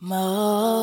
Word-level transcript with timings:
Mo. 0.00 0.77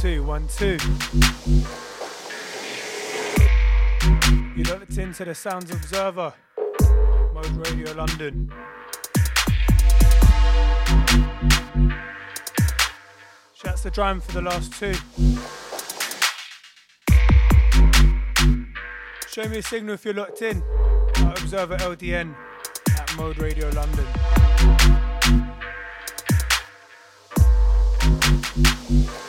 Two. 0.00 0.78
You 4.56 4.62
looked 4.64 4.96
into 4.96 5.24
the 5.24 5.34
Sounds 5.34 5.70
Observer, 5.72 6.32
Mode 7.34 7.66
Radio 7.66 7.92
London. 7.94 8.52
Shouts 13.54 13.82
to 13.82 13.90
Drum 13.90 14.20
for 14.20 14.32
the 14.32 14.42
last 14.42 14.72
two. 14.74 14.94
Show 19.28 19.48
me 19.48 19.58
a 19.58 19.62
signal 19.62 19.94
if 19.94 20.04
you're 20.04 20.14
locked 20.14 20.42
in. 20.42 20.62
Observer 21.16 21.76
LDN 21.78 22.36
at 22.90 23.16
Mode 23.16 23.38
Radio 23.38 23.68
London. 23.70 24.06
Yeah, 28.58 29.10
I'll 29.10 29.27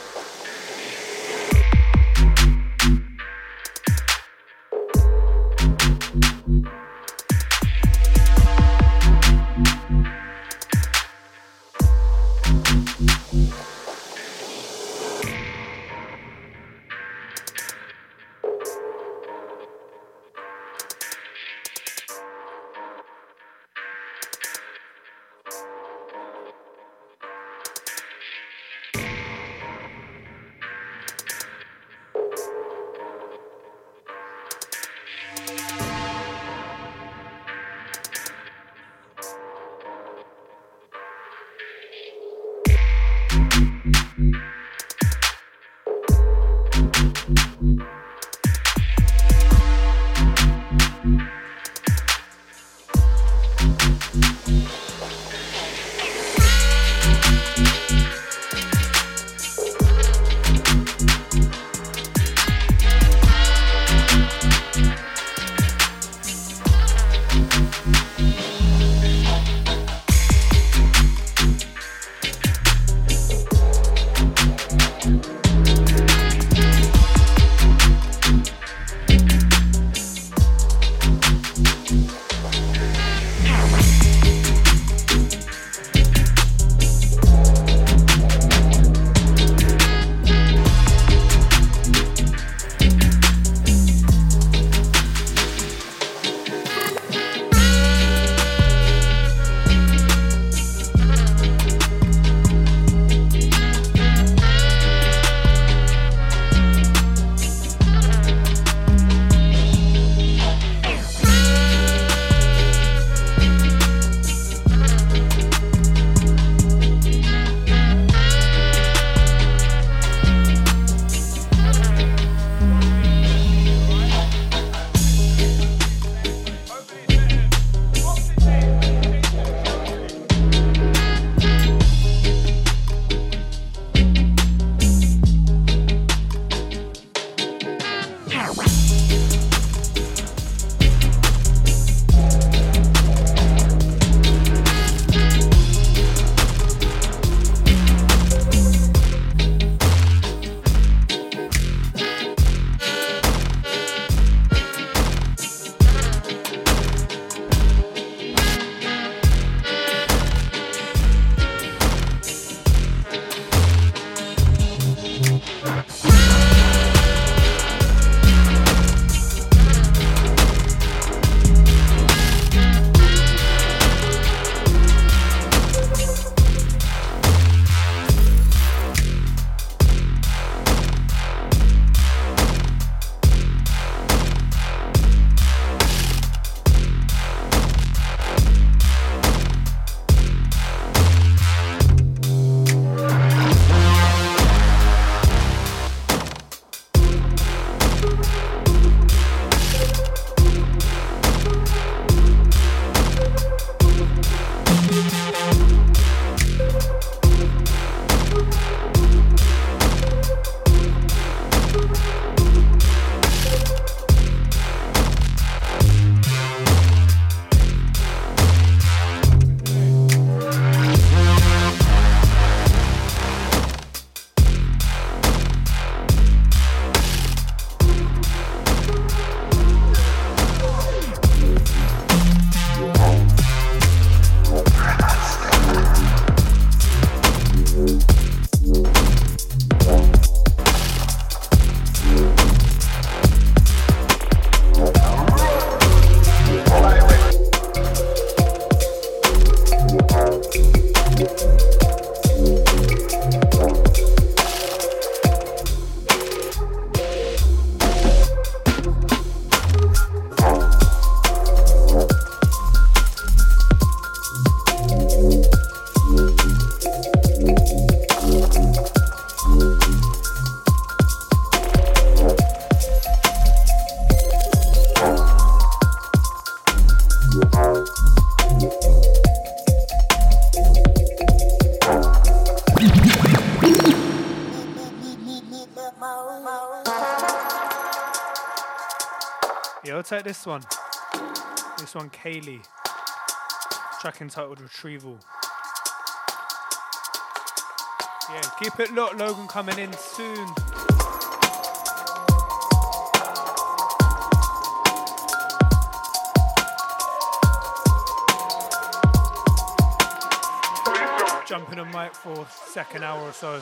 this 290.22 290.46
one. 290.46 290.62
This 291.78 291.94
one, 291.94 292.10
Kaylee. 292.10 292.66
Track 294.00 294.20
entitled 294.20 294.60
Retrieval. 294.60 295.18
Yeah, 298.30 298.42
keep 298.58 298.78
it 298.80 298.92
locked. 298.92 299.16
Logan 299.16 299.46
coming 299.48 299.78
in 299.78 299.92
soon. 299.92 300.46
Jumping 311.46 311.78
on 311.78 311.90
mic 311.90 312.14
for 312.14 312.46
second 312.48 313.04
hour 313.04 313.20
or 313.20 313.32
so. 313.32 313.60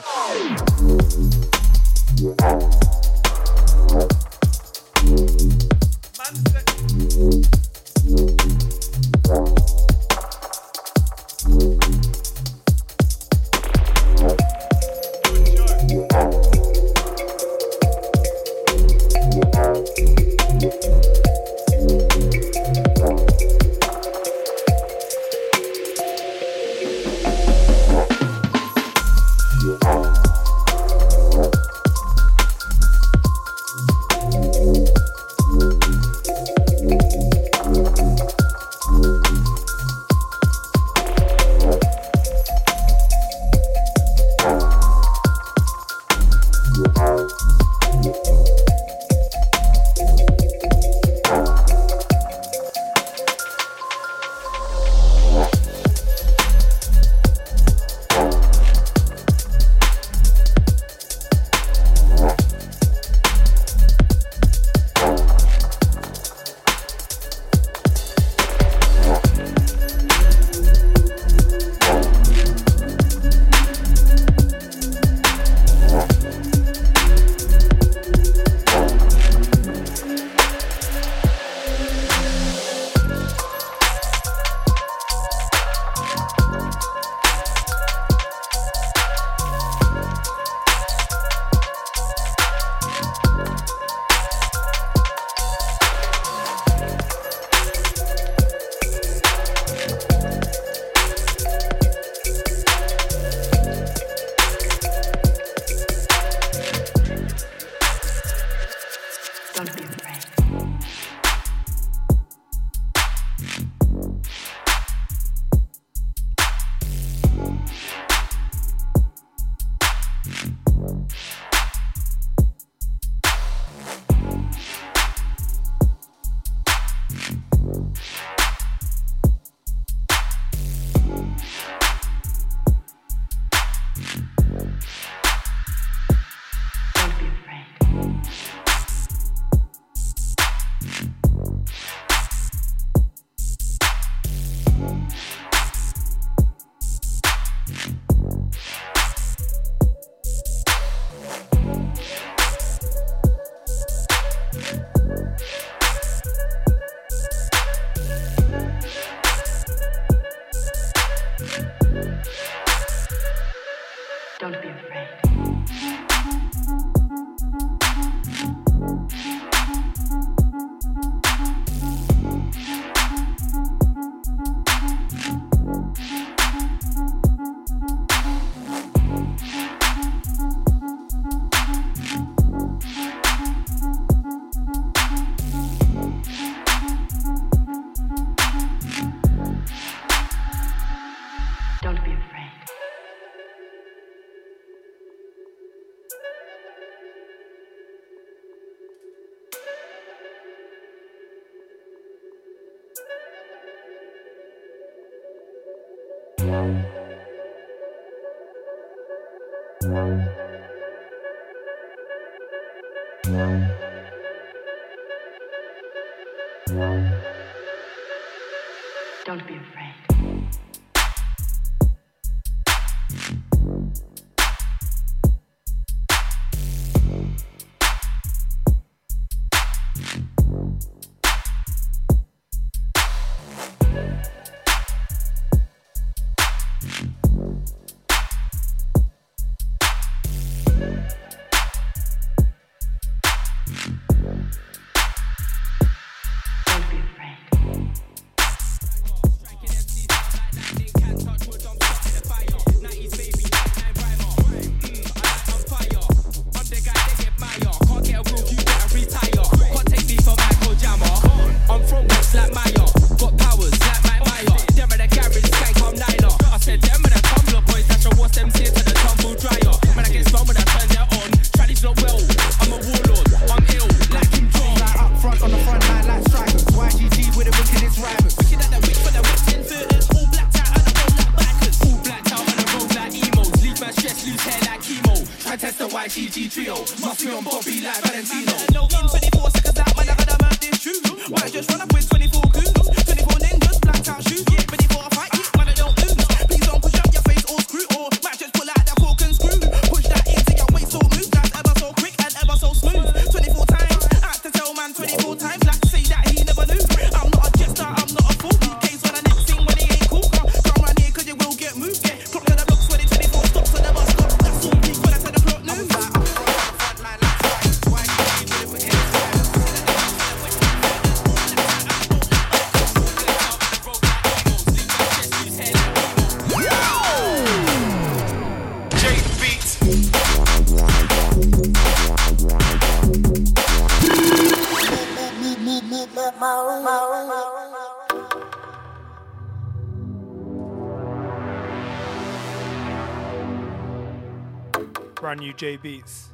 J 345.59 345.75
Beats. 345.75 346.29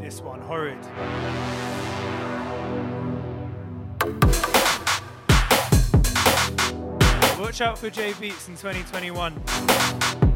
This 0.00 0.22
one, 0.22 0.40
horrid. 0.40 0.78
Watch 7.38 7.60
out 7.60 7.76
for 7.76 7.90
J 7.90 8.14
Beats 8.18 8.48
in 8.48 8.56
2021. 8.56 10.29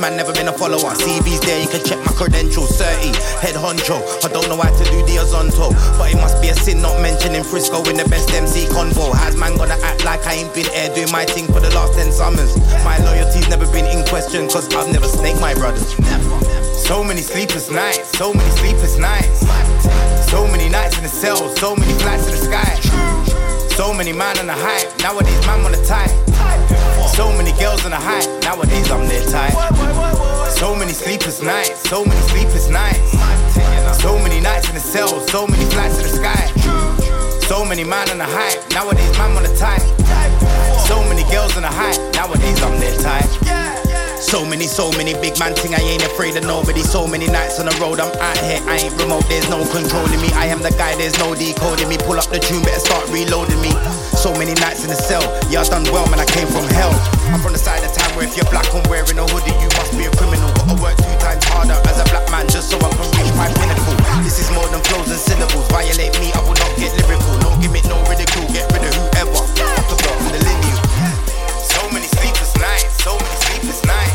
Man, 0.00 0.16
never 0.16 0.32
been 0.32 0.48
a 0.48 0.52
follower. 0.52 0.92
CV's 0.92 1.40
there, 1.40 1.60
you 1.60 1.68
can 1.68 1.82
check 1.82 1.98
my 2.04 2.12
credentials. 2.12 2.76
30, 2.76 3.16
head 3.40 3.56
honcho. 3.56 3.96
I 4.24 4.28
don't 4.28 4.46
know 4.48 4.60
how 4.60 4.68
to 4.68 4.84
do 4.84 5.00
the 5.08 5.16
Azonto. 5.24 5.72
But 5.96 6.12
it 6.12 6.16
must 6.16 6.42
be 6.42 6.48
a 6.48 6.54
sin 6.54 6.82
not 6.82 7.00
mentioning 7.00 7.42
Frisco 7.42 7.82
in 7.88 7.96
the 7.96 8.04
best 8.04 8.30
MC 8.30 8.66
convo. 8.66 9.14
Has 9.16 9.36
man 9.36 9.56
gonna 9.56 9.78
act 9.80 10.04
like 10.04 10.26
I 10.26 10.34
ain't 10.34 10.52
been 10.52 10.68
air 10.74 10.94
doing 10.94 11.10
my 11.10 11.24
thing 11.24 11.46
for 11.46 11.60
the 11.60 11.72
last 11.72 11.94
10 11.94 12.12
summers? 12.12 12.56
My 12.84 12.98
loyalty's 13.08 13.48
never 13.48 13.64
been 13.72 13.86
in 13.86 14.04
question, 14.04 14.48
cause 14.48 14.68
I've 14.74 14.92
never 14.92 15.08
snaked 15.08 15.40
my 15.40 15.54
brothers. 15.54 15.96
So 16.76 17.02
many 17.02 17.22
sleepless 17.22 17.70
nights, 17.70 18.12
so 18.18 18.34
many 18.34 18.50
sleepless 18.60 18.98
nights. 18.98 19.15
Many 24.06 24.18
man 24.18 24.38
on 24.38 24.46
the 24.46 24.54
hype, 24.54 24.86
nowadays 25.02 25.46
man 25.48 25.66
on 25.66 25.72
the 25.72 25.82
type. 25.82 26.10
So 27.16 27.26
many 27.32 27.50
girls 27.58 27.84
in 27.84 27.90
the 27.90 27.96
high, 27.96 28.22
nowadays 28.42 28.88
I'm 28.88 29.08
their 29.08 29.24
type. 29.26 29.50
So 30.48 30.76
many 30.76 30.92
sleepless 30.92 31.42
nights, 31.42 31.88
so 31.88 32.04
many 32.04 32.20
sleepless 32.30 32.68
nights. 32.68 33.10
So 34.00 34.16
many 34.20 34.40
nights 34.40 34.68
in 34.68 34.76
the 34.76 34.80
cell, 34.80 35.08
so 35.26 35.44
many 35.48 35.64
flights 35.74 35.96
to 35.96 36.02
the 36.04 36.14
sky. 36.22 36.46
So 37.48 37.64
many 37.64 37.82
man 37.82 38.08
on 38.10 38.18
the 38.18 38.24
high, 38.24 38.54
nowadays 38.70 39.10
man 39.18 39.36
on 39.36 39.42
the 39.42 39.56
type. 39.56 39.82
So 40.86 41.02
many 41.10 41.24
girls 41.32 41.56
in 41.56 41.62
the 41.62 41.68
high, 41.68 41.96
nowadays 42.12 42.62
I'm 42.62 42.78
their 42.78 42.96
type. 43.02 43.75
So 44.16 44.44
many, 44.44 44.66
so 44.66 44.90
many 44.96 45.12
big 45.20 45.38
man 45.38 45.54
thing, 45.54 45.74
I 45.76 45.80
ain't 45.84 46.02
afraid 46.02 46.36
of 46.36 46.44
nobody. 46.44 46.80
So 46.80 47.06
many 47.06 47.28
nights 47.28 47.60
on 47.60 47.66
the 47.66 47.76
road, 47.76 48.00
I'm 48.00 48.10
out 48.16 48.38
here, 48.42 48.60
I 48.64 48.80
ain't 48.80 48.96
remote, 48.96 49.28
there's 49.28 49.48
no 49.48 49.60
controlling 49.68 50.20
me. 50.20 50.32
I 50.34 50.48
am 50.48 50.64
the 50.64 50.72
guy, 50.74 50.96
there's 50.96 51.16
no 51.20 51.34
decoding 51.36 51.88
me. 51.88 51.96
Pull 52.00 52.18
up 52.18 52.26
the 52.32 52.40
tune, 52.40 52.64
better 52.64 52.80
start 52.80 53.06
reloading 53.12 53.60
me. 53.60 53.70
So 54.16 54.32
many 54.34 54.56
nights 54.58 54.82
in 54.82 54.90
the 54.90 54.98
cell, 54.98 55.22
I 55.46 55.62
done 55.68 55.84
well, 55.92 56.08
man, 56.10 56.18
I 56.18 56.26
came 56.26 56.48
from 56.48 56.66
hell. 56.74 56.90
I'm 57.30 57.40
from 57.44 57.52
the 57.52 57.60
side 57.60 57.84
of 57.84 57.92
town 57.92 58.08
where 58.16 58.24
if 58.24 58.34
you're 58.34 58.48
black 58.48 58.66
and 58.74 58.82
wearing 58.88 59.20
a 59.20 59.24
hoodie, 59.28 59.54
you 59.60 59.68
must 59.78 59.92
be 59.94 60.08
a 60.08 60.12
criminal. 60.16 60.48
Gotta 60.58 60.80
work 60.80 60.96
two 60.96 61.16
times 61.22 61.44
harder 61.52 61.76
as 61.86 62.00
a 62.00 62.06
black 62.10 62.26
man 62.32 62.48
just 62.48 62.72
so 62.72 62.80
I 62.80 62.90
can 62.90 63.08
reach 63.20 63.32
my 63.36 63.52
pinnacle. 63.52 63.96
This 64.24 64.40
is 64.40 64.48
more 64.56 64.66
than 64.72 64.80
flows 64.88 65.12
and 65.12 65.20
syllables. 65.20 65.68
Violate 65.68 66.16
me, 66.18 66.32
I 66.32 66.40
will 66.42 66.56
not 66.56 66.72
get 66.80 66.90
lyrical. 66.98 67.36
No 67.44 67.52
gimmick, 67.60 67.84
no 67.86 68.00
ridicule, 68.08 68.48
get 68.50 68.64
rid 68.72 68.82
of 68.82 68.92
whoever. 68.96 69.38
Off 69.38 69.86
the 69.86 69.96
block, 70.00 70.18
the 70.32 70.40
lineal. 70.40 70.80
So 71.62 71.84
many 71.92 72.08
sleepless 72.08 72.56
nights, 72.56 72.90
so 73.04 73.14
many 73.14 73.36
sleepless 73.46 73.84
nights. 73.84 74.05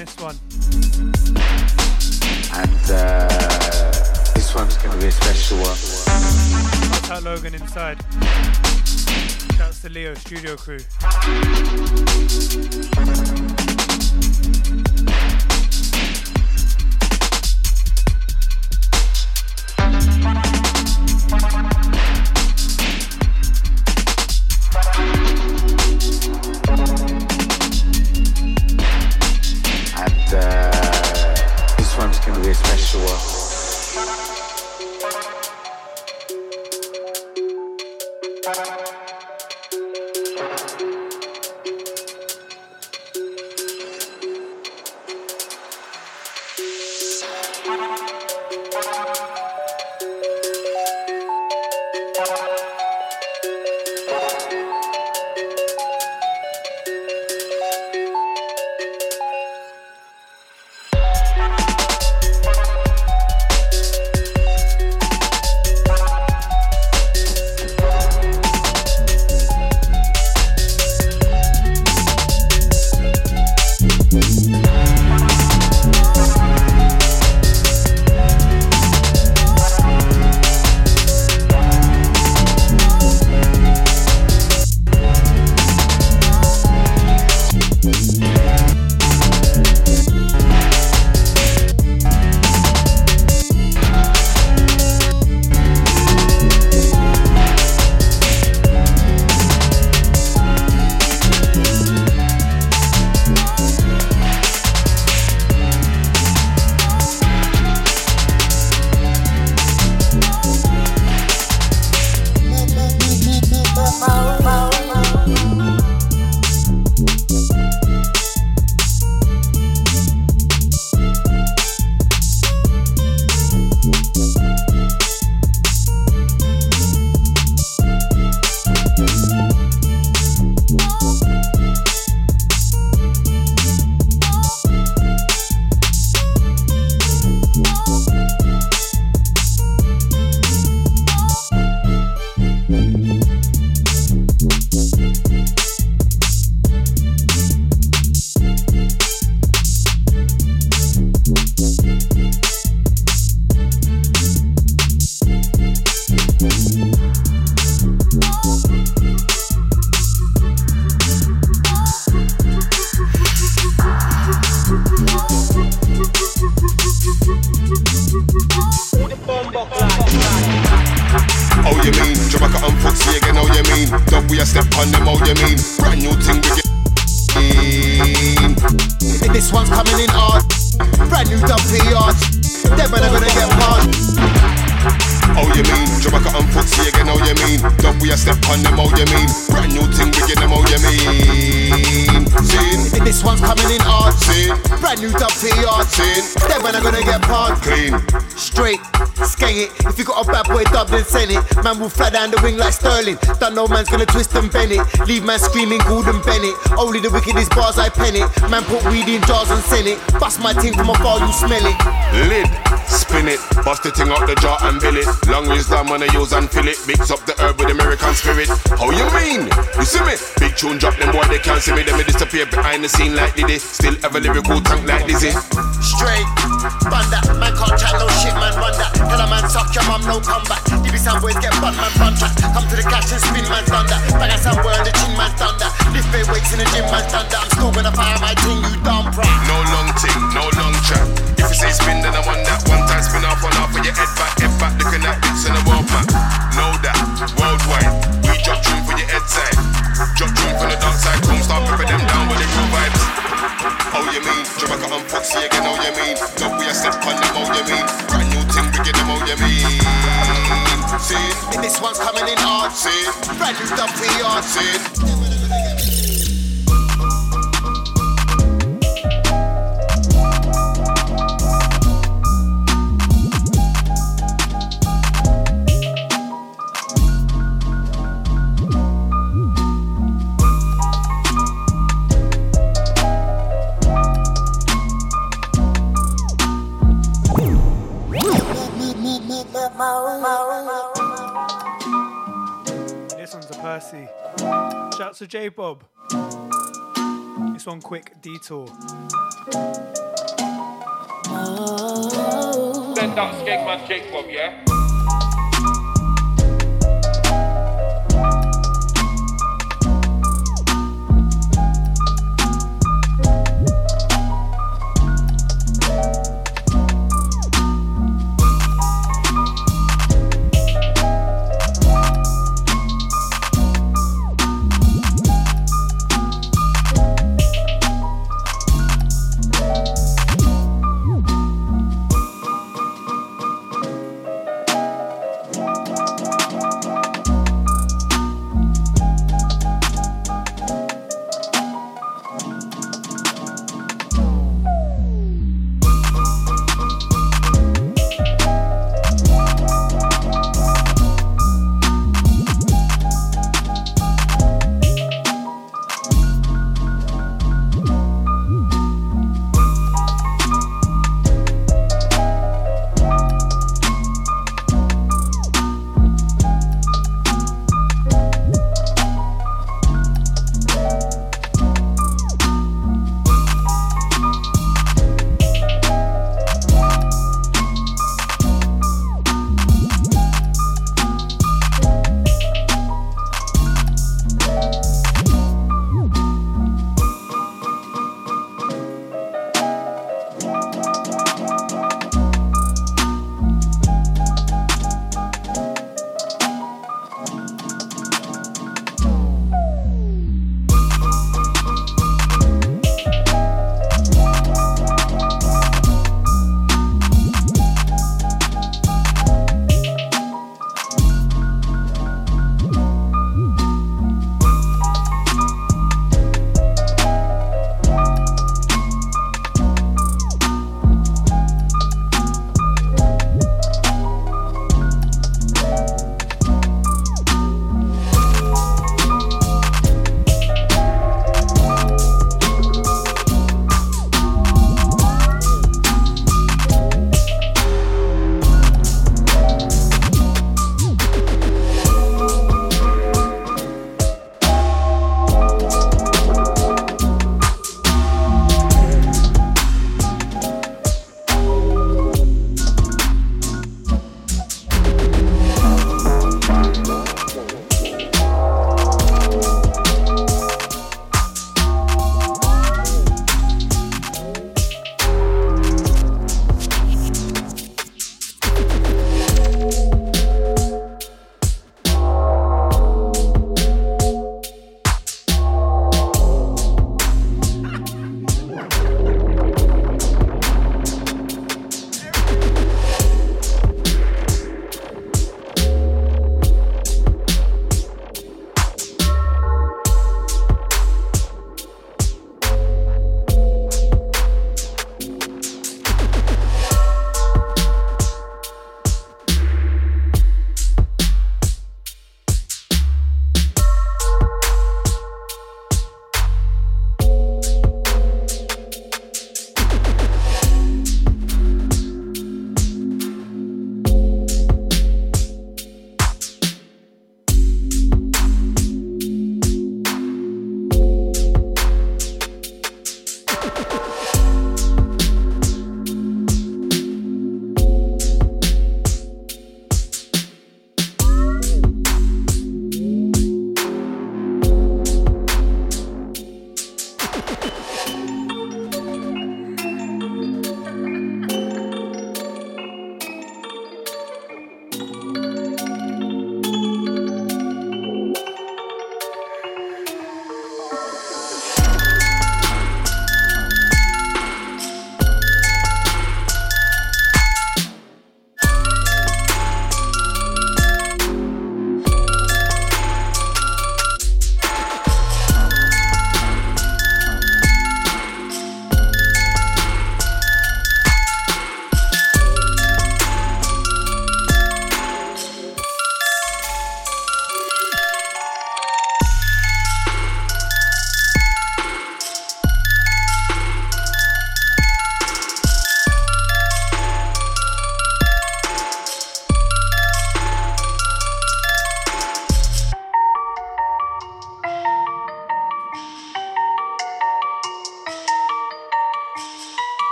This 0.00 0.16
one. 0.18 0.39
Sterling. 203.40 203.56
Don't 203.56 203.70
man's 203.70 203.88
gonna 203.88 204.06
twist 204.06 204.34
and 204.34 204.52
bend 204.52 204.72
it. 204.72 205.08
Leave 205.08 205.24
man 205.24 205.38
screaming 205.38 205.80
Gordon 205.88 206.20
Bennett. 206.22 206.54
Only 206.76 207.00
the 207.00 207.10
wickedest 207.10 207.50
bars 207.56 207.78
I 207.78 207.88
pen 207.88 208.14
it. 208.14 208.28
Man 208.50 208.62
put 208.64 208.84
weed 208.92 209.08
in 209.08 209.22
jars 209.24 209.50
and 209.50 209.62
send 209.64 209.88
it. 209.88 209.98
Bust 210.20 210.40
my 210.40 210.52
team 210.52 210.74
from 210.74 210.90
afar, 210.90 211.20
you 211.20 211.32
smell 211.32 211.64
it. 211.64 211.76
Lid, 212.28 212.48
spin 212.84 213.28
it, 213.28 213.40
bust 213.64 213.82
the 213.82 213.90
thing 213.90 214.12
up 214.12 214.28
the 214.28 214.36
jar 214.36 214.58
and 214.68 214.80
bill 214.80 214.96
it. 214.96 215.08
Long 215.26 215.48
wisdom 215.48 215.88
when 215.88 216.02
I 216.02 216.12
use 216.12 216.32
and 216.32 216.50
fill 216.50 216.68
it. 216.68 216.76
Mix 216.86 217.10
up 217.10 217.24
the 217.24 217.34
herb 217.40 217.58
with 217.58 217.70
American 217.70 218.14
spirit. 218.14 218.48
How 218.76 218.92
you 218.92 219.08
mean? 219.16 219.48
You 219.78 219.84
see 219.88 220.04
me? 220.04 220.14
Big 220.38 220.56
tune 220.56 220.76
drop 220.76 220.96
them 221.00 221.12
boy 221.12 221.24
they 221.32 221.40
can't 221.40 221.62
see 221.62 221.72
me. 221.72 221.82
Them 221.82 221.96
me 221.96 222.04
disappear 222.04 222.44
behind 222.46 222.84
the 222.84 222.88
scene 222.88 223.16
like 223.16 223.34
Diddy. 223.34 223.58
Still 223.58 223.96
have 224.04 224.14
a 224.14 224.20
lyrical 224.20 224.60
tank 224.60 224.84
like 224.86 225.06
Dizzy. 225.06 225.32
Straight, 225.80 226.28
banda. 226.92 227.24
Man 227.40 227.56
can't 227.56 227.76
chat 227.80 227.96
no 227.96 228.06
shit, 228.20 228.36
man 228.36 228.52
run 228.60 228.76
that. 228.76 228.92
Tell 228.92 229.20
a 229.20 229.26
man 229.32 229.48
suck 229.48 229.72
your 229.74 229.84
mum, 229.88 230.04
no 230.04 230.20
comeback. 230.20 230.79
DB 231.00 231.08
some 231.08 231.20
boys 231.20 231.34
get 231.40 231.52
bun, 231.60 231.72
man 231.76 232.12
that. 232.20 232.32
Come 232.52 232.66
to 232.68 232.76
the 232.76 232.84
cash 232.84 233.12
and 233.12 233.20
spin, 233.20 233.44
done 233.48 233.86
that. 233.88 234.00
Bang 234.20 234.32
at 234.32 234.40
somewhere 234.40 234.76
on 234.76 234.84
the 234.84 234.92
chin, 234.92 235.16
done 235.16 235.56
that. 235.56 235.72
Lift 235.92 236.08
big 236.12 236.26
weights 236.28 236.52
in 236.52 236.60
the 236.60 236.66
gym, 236.72 236.84
man 236.92 237.04
that. 237.08 237.32
I'm 237.32 237.48
still 237.48 237.72
gonna 237.72 237.92
fire 237.92 238.18
my 238.20 238.34
thing, 238.36 238.60
you 238.60 238.76
dumb 238.84 239.08
prat. 239.12 239.28
No 239.48 239.56
long 239.72 239.88
thing, 239.96 240.20
no 240.36 240.44
long 240.60 240.74
chat. 240.84 241.04
If 241.40 241.48
you 241.48 241.56
say 241.56 241.72
spin, 241.72 242.04
then 242.04 242.12
I 242.12 242.22
want 242.24 242.44
that. 242.44 242.60
One 242.68 242.84
time 242.84 243.02
spin 243.02 243.24
off, 243.24 243.40
one 243.40 243.56
off 243.56 243.72
for 243.72 243.80
your 243.80 243.96
head 243.96 244.12
back, 244.16 244.32
head 244.36 244.52
back. 244.60 244.72
Looking 244.76 245.04
at 245.08 245.16
bits 245.24 245.48
in 245.48 245.52
the 245.56 245.62
world 245.64 245.88
map. 245.88 246.06
Know 246.56 246.70
that, 246.84 246.96
worldwide. 247.36 247.90
We 248.28 248.36
drop 248.44 248.60
tune 248.60 248.84
for 248.84 248.94
your 248.96 249.08
head 249.08 249.24
side. 249.24 249.56
Drop 250.20 250.30
tune 250.36 250.54
from 250.60 250.68
the 250.68 250.78
dark 250.80 250.96
side. 251.00 251.20
Come 251.24 251.40
start 251.40 251.64
pepper 251.64 251.88
them 251.88 252.02
down 252.04 252.28
with 252.28 252.40
the 252.44 252.48
real 252.48 252.68
vibes. 252.76 253.02
How 253.90 254.04
you 254.04 254.20
mean? 254.20 254.44
Jamaica 254.60 254.86
and 254.92 255.04
Foxy 255.08 255.40
again, 255.40 255.64
how 255.64 255.76
you 255.80 255.92
mean? 255.96 256.16
Dub 256.36 256.60
we 256.60 256.68
a 256.68 256.74
step 256.76 257.00
on 257.02 257.16
them, 257.16 257.30
how 257.32 257.48
you 257.48 257.64
mean? 257.66 257.86
We 258.14 258.29
get 258.84 258.94
them, 258.94 259.06
how 259.06 259.18
you 259.26 259.36
mean? 259.36 259.66
See? 261.00 261.60
This 261.60 261.80
one's 261.80 261.98
coming 261.98 262.26
in 262.28 262.38
hard. 262.38 262.72
See? 262.72 263.04
Brand 263.38 263.56
new 263.58 263.76
dub 263.76 263.90
for 263.90 264.06
yard. 264.18 264.44
See? 264.44 265.29
Shouts 294.96 295.18
to 295.18 295.26
J 295.26 295.48
Bob. 295.48 295.84
This 297.52 297.66
one 297.66 297.80
quick 297.80 298.20
detour. 298.22 298.66
Send 302.96 303.16
that 303.16 303.34
Skegman 303.44 303.86
Jake 303.88 304.12
Bob, 304.12 304.26
yeah? 304.28 304.69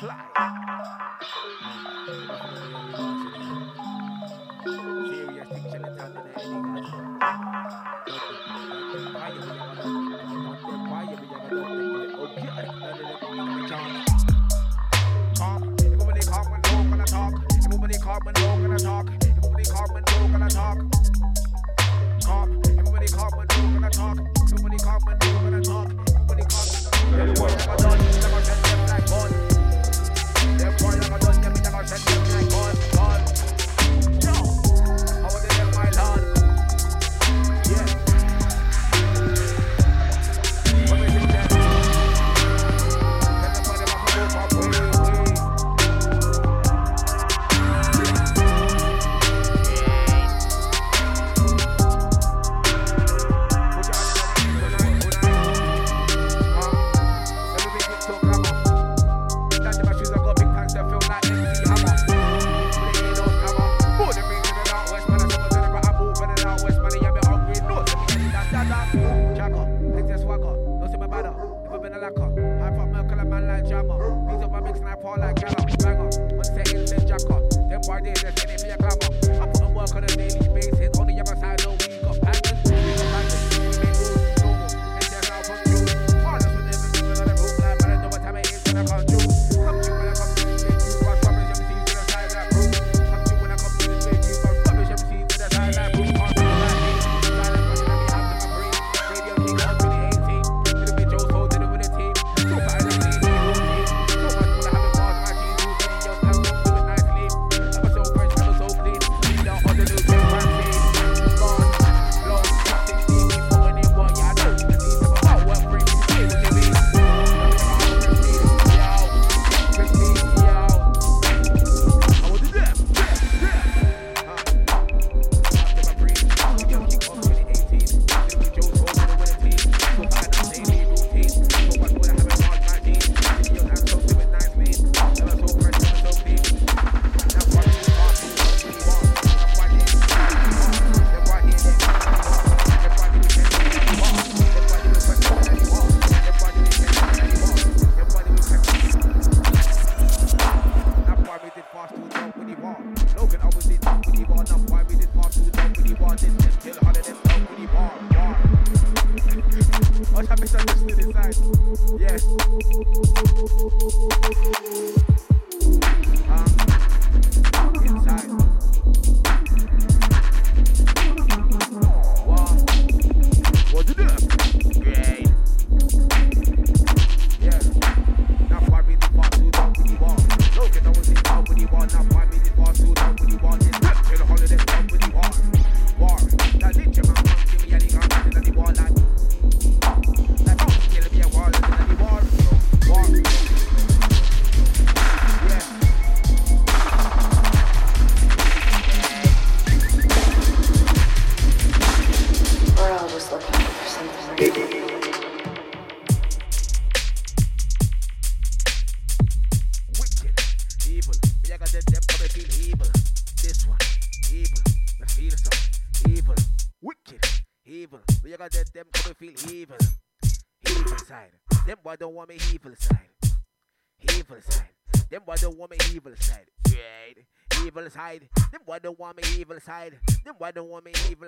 Fly 0.00 0.35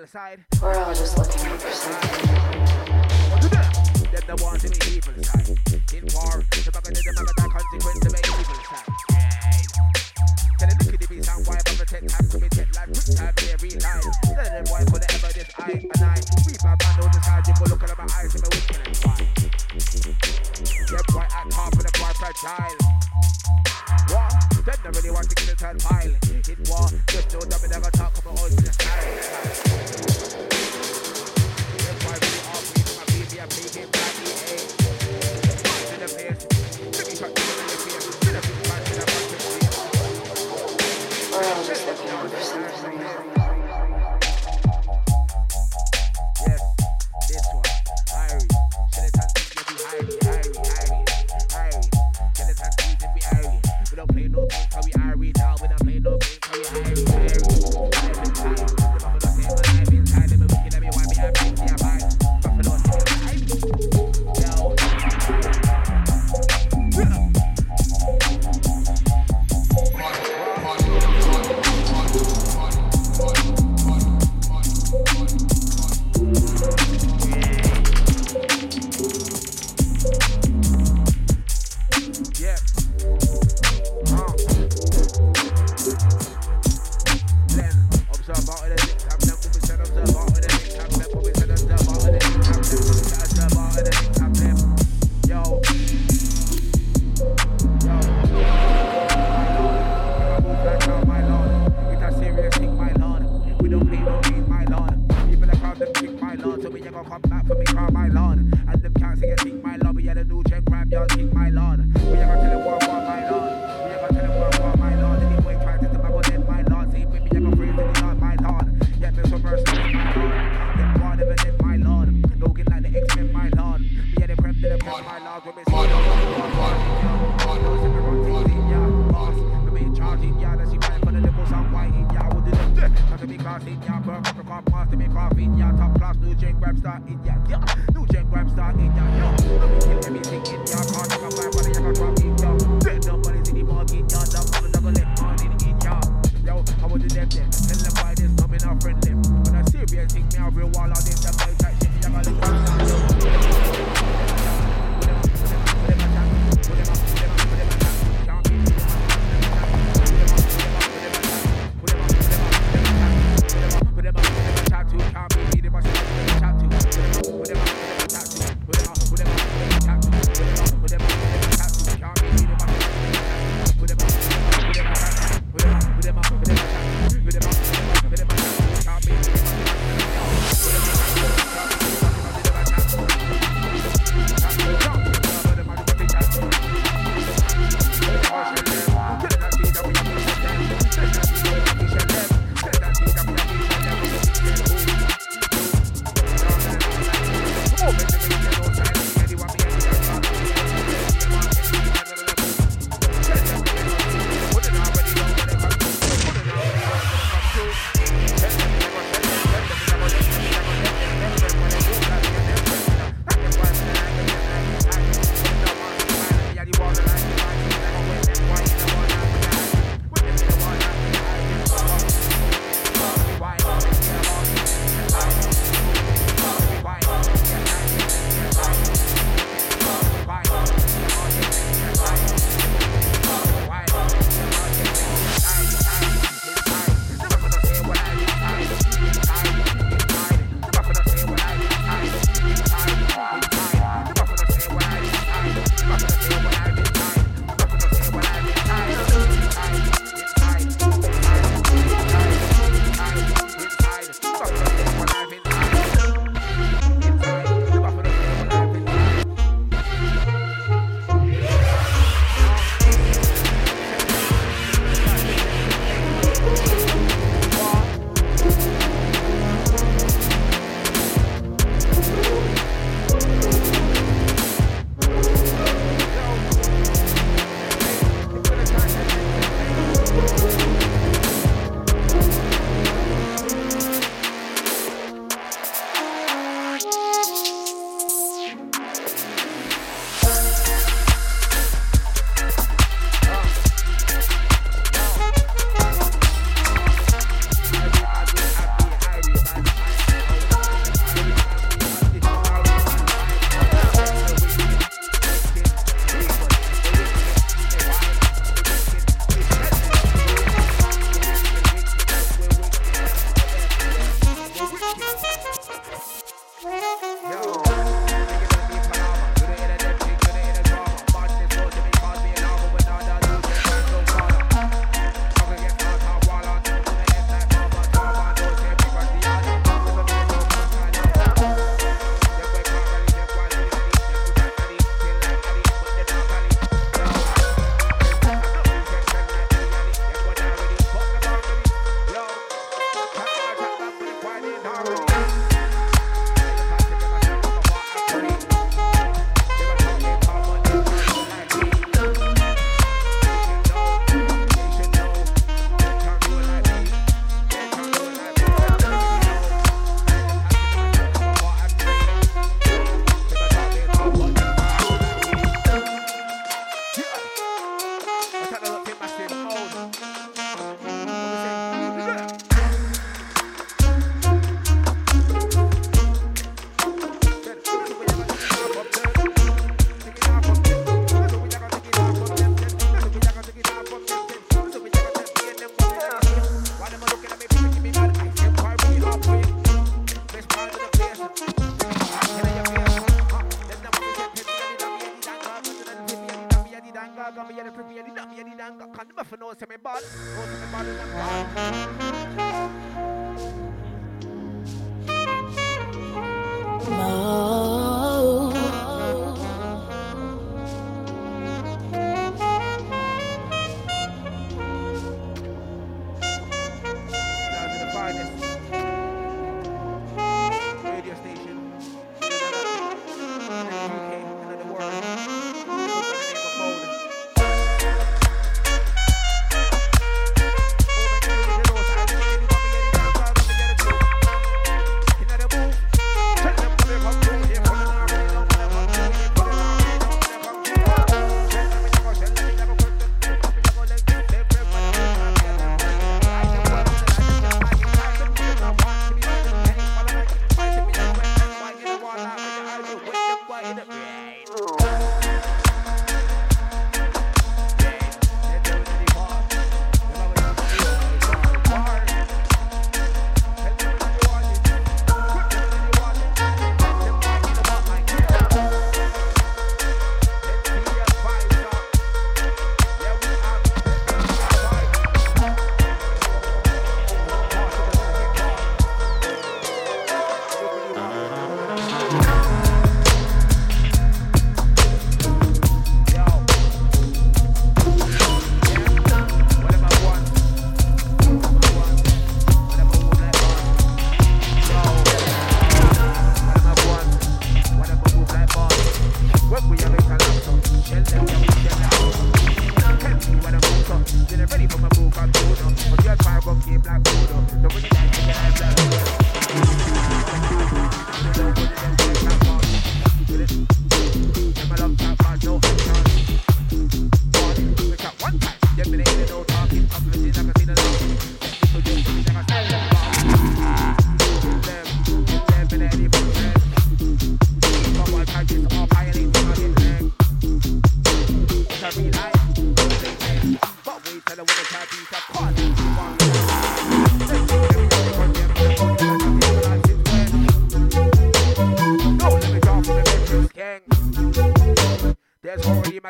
side. 0.09 0.43
We're 0.59 0.73
all 0.73 0.89
just 0.89 1.17
looking 1.19 1.45
out 1.45 1.61
for 1.61 1.69
something. 1.69 2.25
Them 4.09 4.25
the 4.25 4.41
ones 4.41 4.65
in 4.65 4.73
the 4.73 4.81
evil 4.89 5.13
side. 5.21 5.53
In 5.93 6.09
war, 6.17 6.41
the 6.49 6.73
bugger 6.73 6.89
did 6.89 7.05
the 7.05 7.13
bugger 7.13 7.29
that 7.37 7.49
consequence 7.53 8.01
of 8.09 8.17
evil 8.17 8.57
side. 8.65 8.89
Tell 10.57 10.65
them 10.65 10.77
the 10.81 10.97
kiddies 10.97 11.29
and 11.29 11.45
why 11.45 11.61
the 11.61 11.85
take 11.85 12.09
time 12.09 12.25
to 12.25 12.41
be 12.41 12.49
take 12.49 12.73
life, 12.73 12.89
quick 12.89 13.05
time, 13.13 13.37
every 13.53 13.69
time. 13.69 14.01
Tell 14.01 14.49
them 14.49 14.65
why 14.73 14.81
could 14.89 14.97
they 14.97 15.13
ever 15.13 15.29
this 15.29 15.53
eye 15.61 15.77
and 15.77 15.93
eye. 16.01 16.25
We 16.41 16.57
bad 16.57 16.77
man 16.81 17.05
on 17.05 17.13
the 17.13 17.21
side, 17.21 17.45
people 17.45 17.69
looking 17.69 17.89
at 17.93 17.97
my 18.01 18.09
eyes 18.09 18.33
and 18.33 18.41
my 18.41 18.49
wicked 18.49 18.81
and 18.81 18.97
why. 19.05 19.29
Them 20.89 21.05
boy 21.13 21.21
act 21.29 21.53
half 21.53 21.73
and 21.77 21.85
the 21.85 21.93
boy 22.01 22.13
fragile. 22.17 22.81
What? 24.09 24.33
Then 24.65 24.73
they 24.81 24.89
really 24.89 25.13
want 25.13 25.29
to 25.29 25.37
kill 25.37 25.53
and 25.69 25.77
pile. 25.77 26.28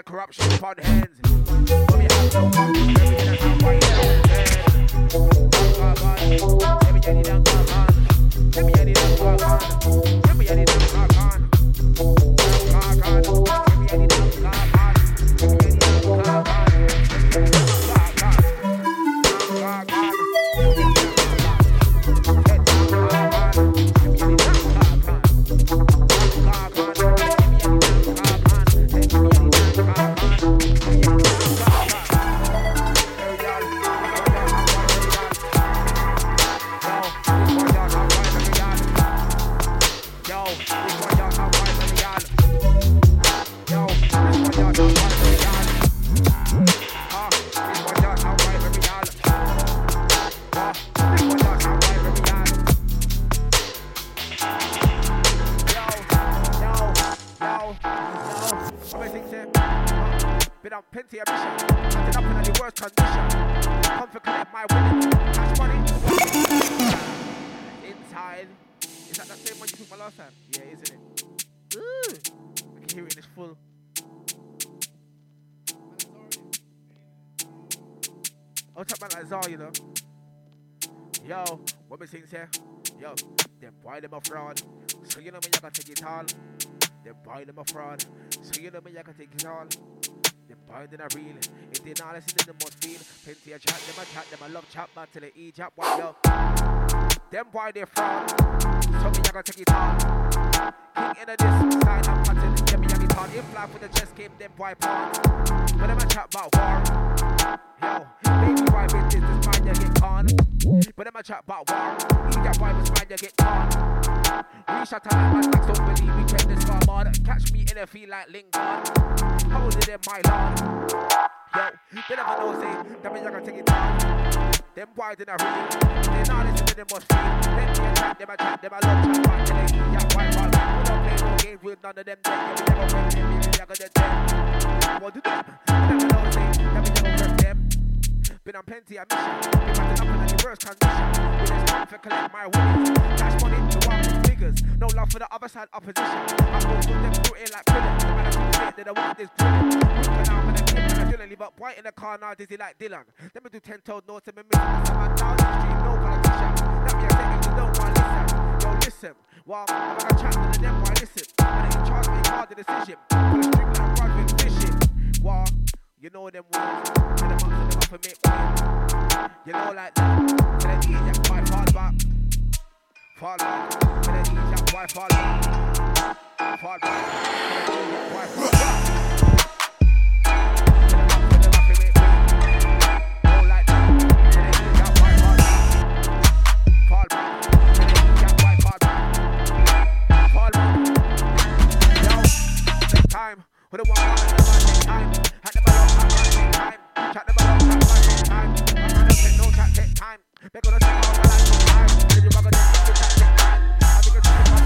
Corruption 0.09 0.51
upon 0.53 0.75
hands. 0.79 1.19
But 1.21 1.99
right 3.61 3.79
now. 3.79 4.29
Let 6.81 6.93
me 6.93 6.99
get 6.99 7.15
it 7.15 7.29
on. 7.29 7.43
Let 8.55 8.65
me 8.65 8.71
get 8.71 8.87
it 8.87 9.21
on. 9.21 10.28
All. 86.19 86.25
Them 87.03 87.15
boy 87.23 87.45
them 87.45 87.57
a 87.57 87.65
fraud. 87.65 88.05
So 88.41 88.61
you 88.61 88.71
know 88.71 88.81
me, 88.81 88.91
I 88.97 89.03
can 89.03 89.13
take 89.13 89.33
it 89.33 89.45
all. 89.45 89.65
Them 90.47 90.57
boy 90.67 90.87
them 90.89 91.01
a 91.01 91.15
real. 91.15 91.35
If 91.71 91.83
they 91.83 91.93
not 92.03 92.13
listen, 92.15 92.33
then 92.37 92.45
they 92.47 92.65
must 92.65 92.83
feel. 92.83 92.99
Plenty 93.23 93.53
of 93.53 93.61
chat, 93.61 93.79
them 93.79 94.03
a 94.03 94.13
chat, 94.13 94.25
them 94.29 94.39
a 94.49 94.53
love 94.53 94.69
chat, 94.69 94.89
man, 94.95 95.07
till 95.11 95.21
they 95.21 95.31
eat 95.35 95.55
chat. 95.55 95.71
What 95.75 95.97
yo? 95.97 96.15
Them 97.31 97.45
boy 97.51 97.71
they 97.73 97.85
fraud. 97.85 98.29
So 98.29 99.09
me, 99.09 99.19
I 99.25 99.31
can 99.31 99.43
take 99.43 99.59
it 99.61 99.71
all. 99.71 100.28
King 100.59 101.15
in 101.21 101.29
a 101.29 101.37
this 101.37 101.81
side, 101.83 102.07
I'm 102.07 102.25
cutting. 102.25 102.67
Yeah, 102.67 102.77
me, 102.77 102.87
I 102.87 102.97
get 102.97 103.17
on. 103.17 103.29
If 103.31 103.53
life 103.55 103.73
with 103.73 103.81
the 103.81 103.99
chest 103.99 104.15
came, 104.15 104.31
them 104.37 104.51
boy 104.57 104.73
pawn. 104.79 105.11
But 105.13 105.87
them 105.87 105.97
a 105.97 106.05
chat 106.05 106.27
about 106.33 106.53
war. 106.55 106.83
Yo, 107.81 108.07
baby, 108.41 108.61
why 108.71 108.83
with 108.83 109.09
this, 109.09 109.21
this 109.21 109.39
man, 109.47 109.67
you 109.67 109.73
get 109.73 110.01
con. 110.01 110.27
But 110.95 111.03
them 111.05 111.15
a 111.15 111.23
chat 111.23 111.43
about 111.43 111.69
war. 111.69 111.95
Eat 112.27 112.43
that 112.43 112.59
boy, 112.59 112.73
this 112.79 112.91
man, 112.91 113.07
you 113.09 113.15
get 113.15 113.37
con. 113.37 113.69
We 114.79 114.85
shut 114.85 115.13
out 115.13 115.33
my 115.33 115.41
stacks, 115.41 115.65
don't 115.65 115.95
believe 115.95 116.15
we 116.15 116.23
check 116.25 116.41
this 116.41 116.63
far, 116.65 116.81
man. 116.87 117.13
Catch 117.23 117.53
me 117.53 117.65
in 117.71 117.77
a 117.77 117.87
feel 117.87 118.09
like 118.09 118.29
Lingard. 118.29 118.87
Is 119.69 119.85
them, 119.85 119.99
my 120.07 120.21
lord? 120.27 121.29
Yo, 121.55 121.61
they 122.07 122.15
never 122.15 122.37
know, 122.37 122.61
say, 122.61 122.99
that 123.01 123.11
means 123.11 123.25
I 123.25 123.31
can 123.31 123.43
take 123.43 123.55
it 123.55 123.65
down. 123.65 123.97
Them 124.75 124.87
boys 124.95 125.15
in 125.17 125.29
a 125.29 125.33
real. 125.33 125.65
They 126.05 126.23
not 126.29 126.45
listen 126.45 126.65
to 126.67 126.75
them 126.75 126.85
must 126.91 127.07
feel. 127.09 127.17
Them 127.17 127.55
they 127.57 127.73
chat, 127.73 128.19
them 128.19 128.29
a 128.29 128.37
chat, 128.37 128.61
them 128.61 128.71
a 128.71 128.75
love 128.85 129.01
chat, 129.03 129.27
man. 129.27 129.45
They 129.49 129.65
eat 129.65 129.89
that 129.97 130.13
white 130.13 130.33
ball. 130.35 130.45
We 130.45 130.83
don't 130.85 131.01
play 131.01 131.17
no 131.17 131.37
games 131.37 131.63
with 131.63 131.81
none 131.81 131.97
of 131.97 132.05
them. 132.05 132.17
Then 132.23 132.33
yeah, 132.33 132.53
we 132.53 132.61
never 132.69 132.85
win 132.93 133.09
them, 133.09 133.25
we 133.29 133.37
never 133.57 133.73
get 133.73 133.93
them. 133.95 135.01
What 135.01 135.13
do 135.15 135.21
them? 135.21 135.45
They 135.65 135.73
never 135.73 136.05
know, 136.05 136.21
say, 136.29 136.45
that 136.53 136.81
means 136.85 136.99
I 136.99 137.01
can 137.01 137.17
hurt 137.17 137.37
them. 137.39 137.69
Been 138.45 138.55
on 138.55 138.63
plenty 138.63 138.97
of 138.99 139.07
mission. 139.09 139.41
Been 139.41 139.73
batting 139.73 140.07
up 140.07 140.29
in 140.29 140.37
the 140.37 140.43
worst 140.45 140.61
condition. 140.61 141.07
With 141.39 141.49
this 141.49 141.63
time 141.65 141.87
for 141.87 141.97
collect 141.97 142.33
my 142.33 142.45
winnings. 142.45 142.89
Cash 143.19 143.41
money, 143.41 143.57
one 143.57 143.99
with 144.05 144.27
figures. 144.27 144.57
No 144.77 144.87
love 144.95 145.09
for 145.11 145.17
the 145.17 145.27
other 145.33 145.47
side 145.47 145.67
opposition. 145.73 146.05
I 146.05 146.61
go 146.61 146.75
with 146.77 146.85
them 146.85 147.13
through 147.13 147.41
it 147.41 147.51
like 147.51 147.65
pillars. 147.65 148.03
The 148.03 148.07
man 148.07 148.25
I 148.25 148.29
do 148.29 148.67
it, 148.67 148.75
they 148.77 148.83
don't 148.83 148.97
want 148.97 149.17
this 149.17 149.29
out 149.39 150.48
chilling, 151.19 151.29
leave 151.29 151.41
up 151.41 151.59
white 151.59 151.77
in 151.77 151.83
the 151.83 151.91
car 151.91 152.17
now, 152.19 152.33
dizzy 152.33 152.57
like 152.57 152.77
Dylan. 152.77 153.03
Let 153.33 153.43
me 153.43 153.49
do 153.51 153.59
ten 153.59 153.81
toed 153.81 154.07
notes 154.07 154.27
and 154.27 154.37
me 154.37 154.43
no 154.43 154.59
politician. 154.59 156.55
That 156.85 156.95
me 156.95 157.07
a 157.55 157.67
listen. 157.91 158.61
Yo, 158.61 158.69
listen. 158.85 159.13
While 159.45 159.65
I'm 159.69 159.97
like 159.97 160.11
a 160.11 160.15
chapter 160.15 160.53
to 160.53 160.59
them, 160.59 160.83
listen. 160.83 161.23
And 161.39 161.71
they 161.71 161.89
charge 161.89 162.07
me 162.07 162.21
hard 162.25 162.49
the 162.49 162.55
decision. 162.55 162.95
I 163.11 163.13
drink 163.33 163.55
like 163.55 163.99
Rod 163.99 164.11
with 164.17 164.41
fishing. 164.41 164.75
While 165.21 165.47
you 165.99 166.09
know 166.09 166.29
them 166.29 166.43
words, 166.53 166.89
them 166.89 167.31
up 167.31 167.93
and 167.93 168.05
make. 168.05 168.19
You 169.45 169.53
know 169.53 169.73
like 169.75 169.95
that. 169.95 170.59
Tell 170.59 170.79
them 170.79 170.91
eat 170.91 171.13
that 171.13 171.27
fight 171.27 171.49
hard 171.49 171.73
back. 171.73 171.93
Fall 173.17 173.37
back. 173.37 173.69
Tell 173.79 174.23
them 174.23 174.35
that 174.35 174.91
fall 174.91 175.07
back. 175.09 176.59
Fall 176.59 176.77
back. 176.79 177.65
Tell 177.65 177.75
them 177.75 177.91
that 177.91 178.29
fall 178.29 178.51
back. 178.51 178.98
With 193.71 193.81
a 193.81 193.83
one 193.87 193.99
on 193.99 194.15
the 194.15 194.25
time, 194.83 195.11
at 195.45 195.53
the 195.53 195.61
bottom, 195.61 195.99
I'm 195.99 196.51
time. 196.51 196.79
Chat 197.13 197.27
the 197.27 197.33
bottom, 197.37 197.69
I'm 197.69 197.79
time. 198.25 198.49
I'm 198.73 199.37
no 199.37 199.51
chat, 199.51 199.69
take 199.75 199.93
time. 199.93 200.17
They're 200.51 200.61
gonna 200.63 200.79
take 200.79 200.89
all 200.89 201.13
my 201.13 201.21
time. 201.21 201.85
You 202.17 202.29
bugger? 202.33 202.49
Take 202.49 202.97
take 202.97 203.37
time. 203.37 203.61
I 203.79 204.01
time, 204.01 204.01
take 204.01 204.23
time. 204.23 204.65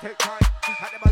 Take 0.00 0.16
time. 0.16 0.40
Take 0.64 0.78
time. 0.78 1.00
The 1.04 1.05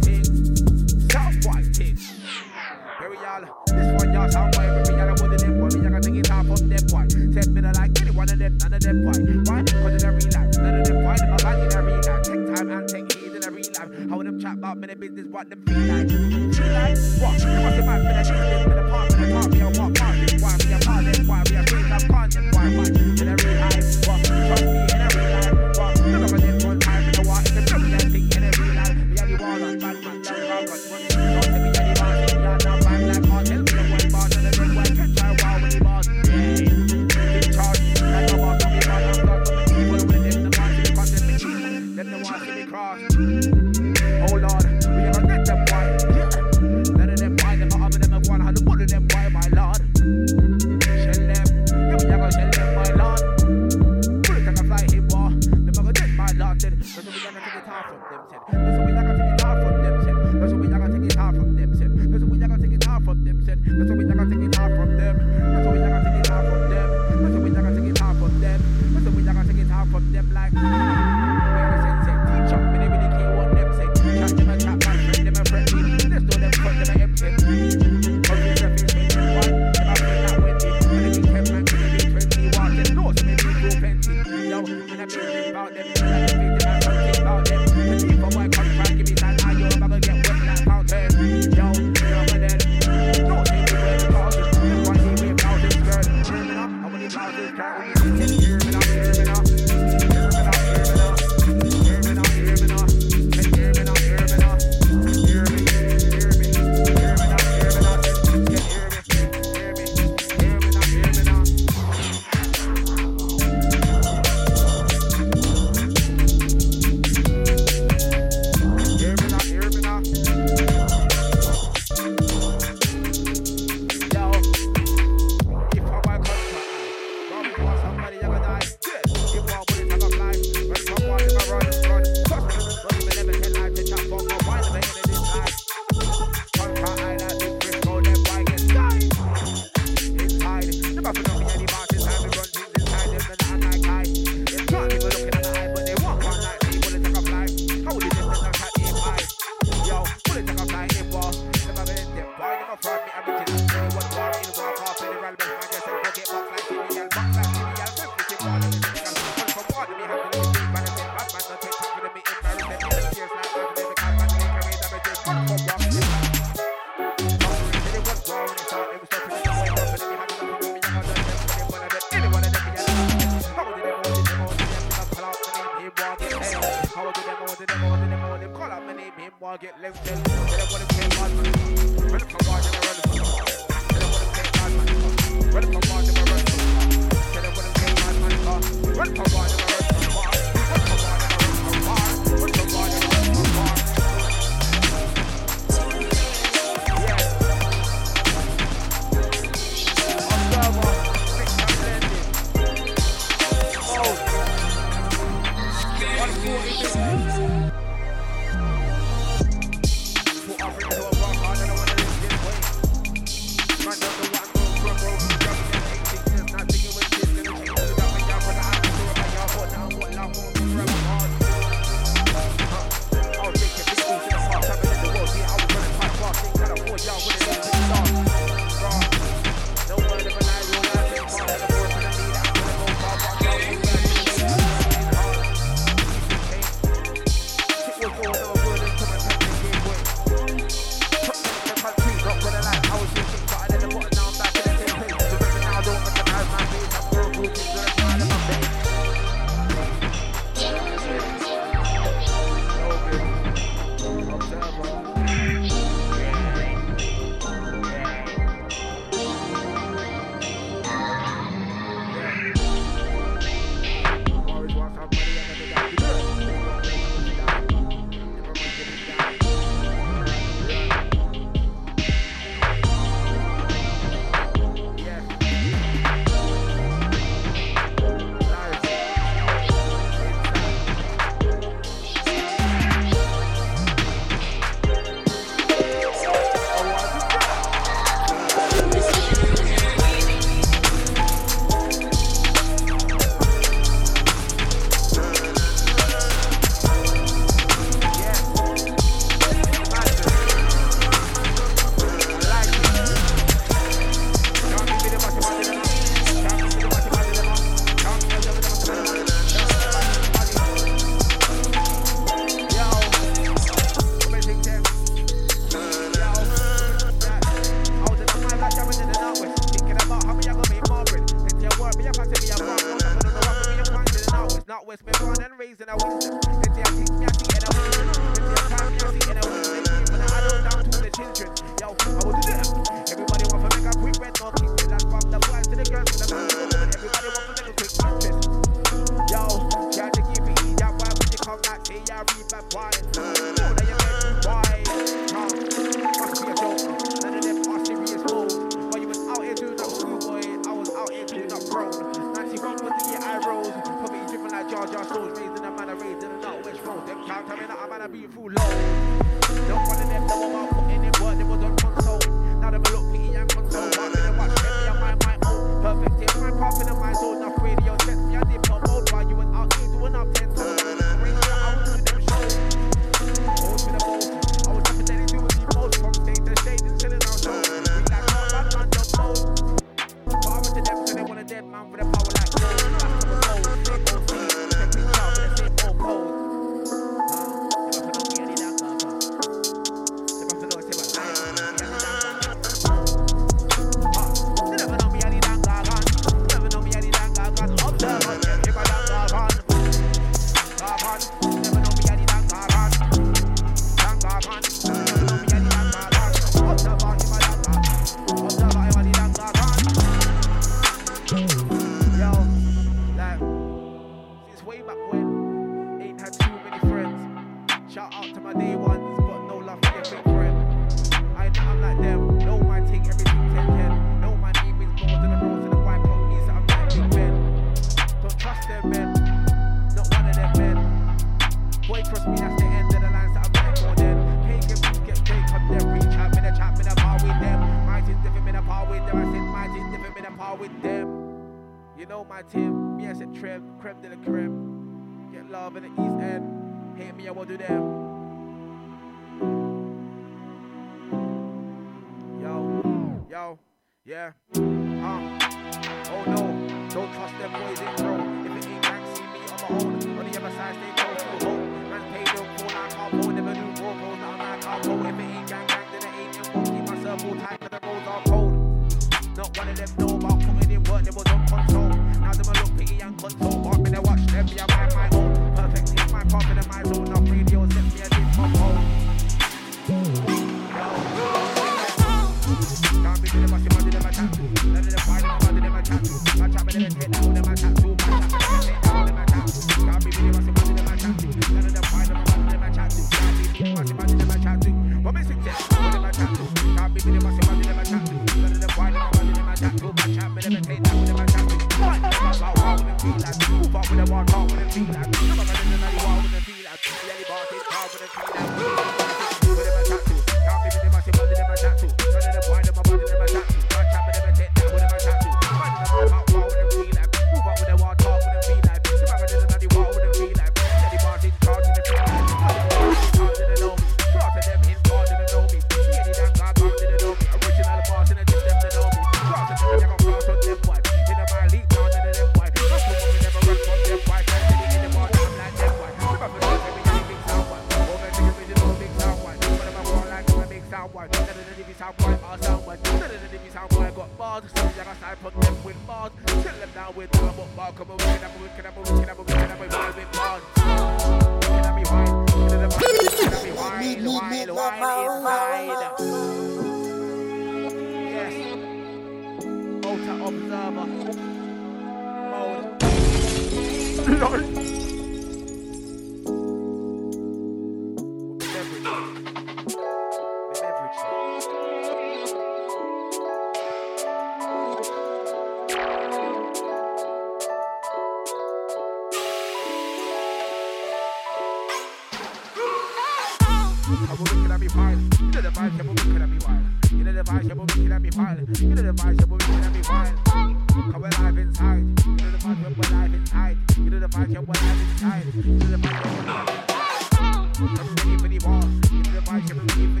Them 594.11 594.33
get 594.33 594.45
clotted, 594.45 595.33
then 595.33 595.71
them 595.71 595.85
artists, 595.85 597.09
put 597.11 597.21
on 597.21 597.51
carnage, 597.55 598.11
them 598.11 598.31
get 598.31 598.41
tarnished, 598.41 599.21
smashing 599.31 600.00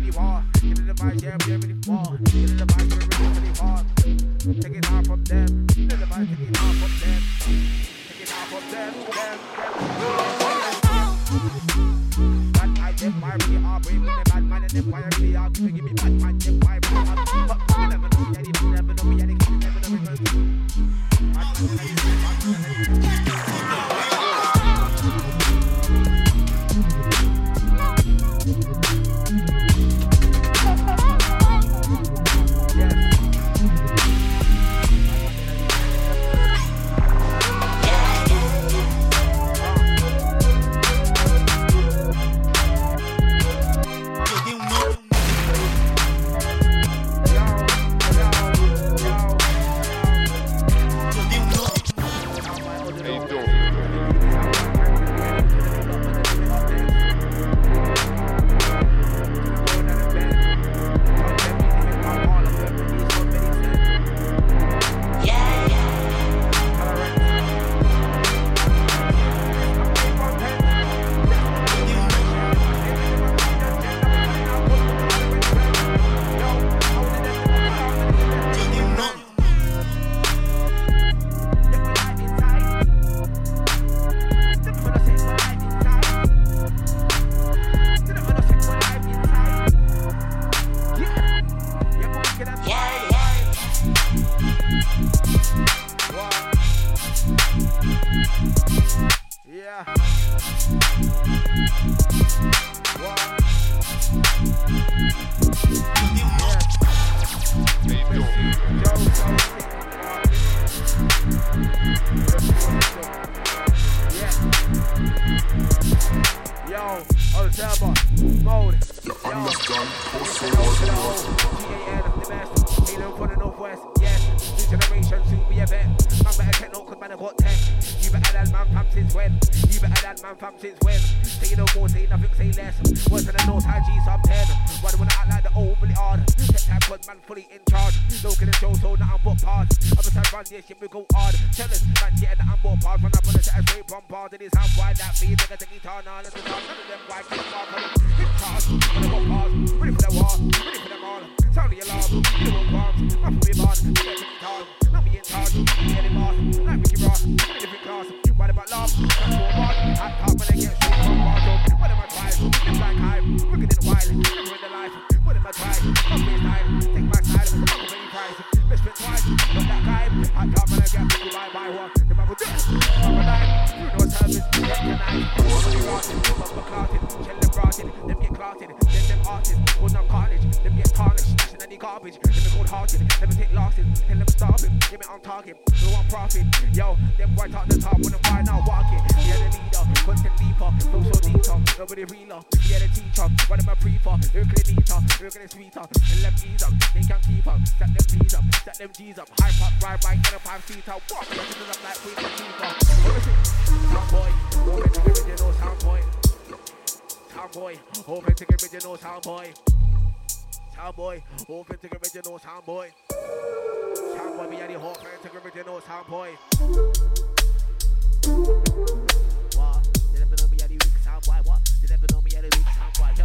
with 215.53 215.65
your 215.65 215.73
nose, 215.73 215.83
sound 215.83 216.07
boy. 216.07 216.29
What? 219.55 219.87
You 220.13 220.19
never 220.19 220.35
know 220.35 220.47
me 220.47 220.57
at 220.61 220.69
the 220.69 220.73
weak 220.73 220.97
sound 221.03 221.23
boy. 221.25 221.39
What? 221.43 221.61
You 221.81 221.87
never 221.89 222.05
know 222.11 222.21
me 222.21 222.31
at 222.35 222.49
the 222.49 222.57
weak 222.57 222.67
sound 222.67 222.93
boy. 222.97 223.20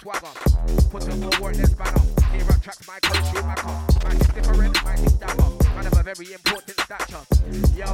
swagger. 0.00 0.34
Put 0.90 1.08
up 1.08 1.18
more 1.18 1.30
work, 1.40 1.56
let's 1.56 1.74
bang 1.74 1.88
up. 1.88 2.02
Here 2.32 2.46
I 2.48 2.58
track 2.58 2.78
my 2.86 2.98
coach, 3.00 3.44
my 3.44 3.54
car. 3.54 3.86
Mine 4.04 4.16
is 4.16 4.26
different, 4.28 4.84
mine 4.84 4.98
is 5.04 5.12
dapper. 5.14 5.50
Man 5.74 5.86
of 5.86 5.92
a 5.98 6.02
very 6.02 6.32
important 6.32 6.80
stature. 6.80 7.24
Yo, 7.76 7.86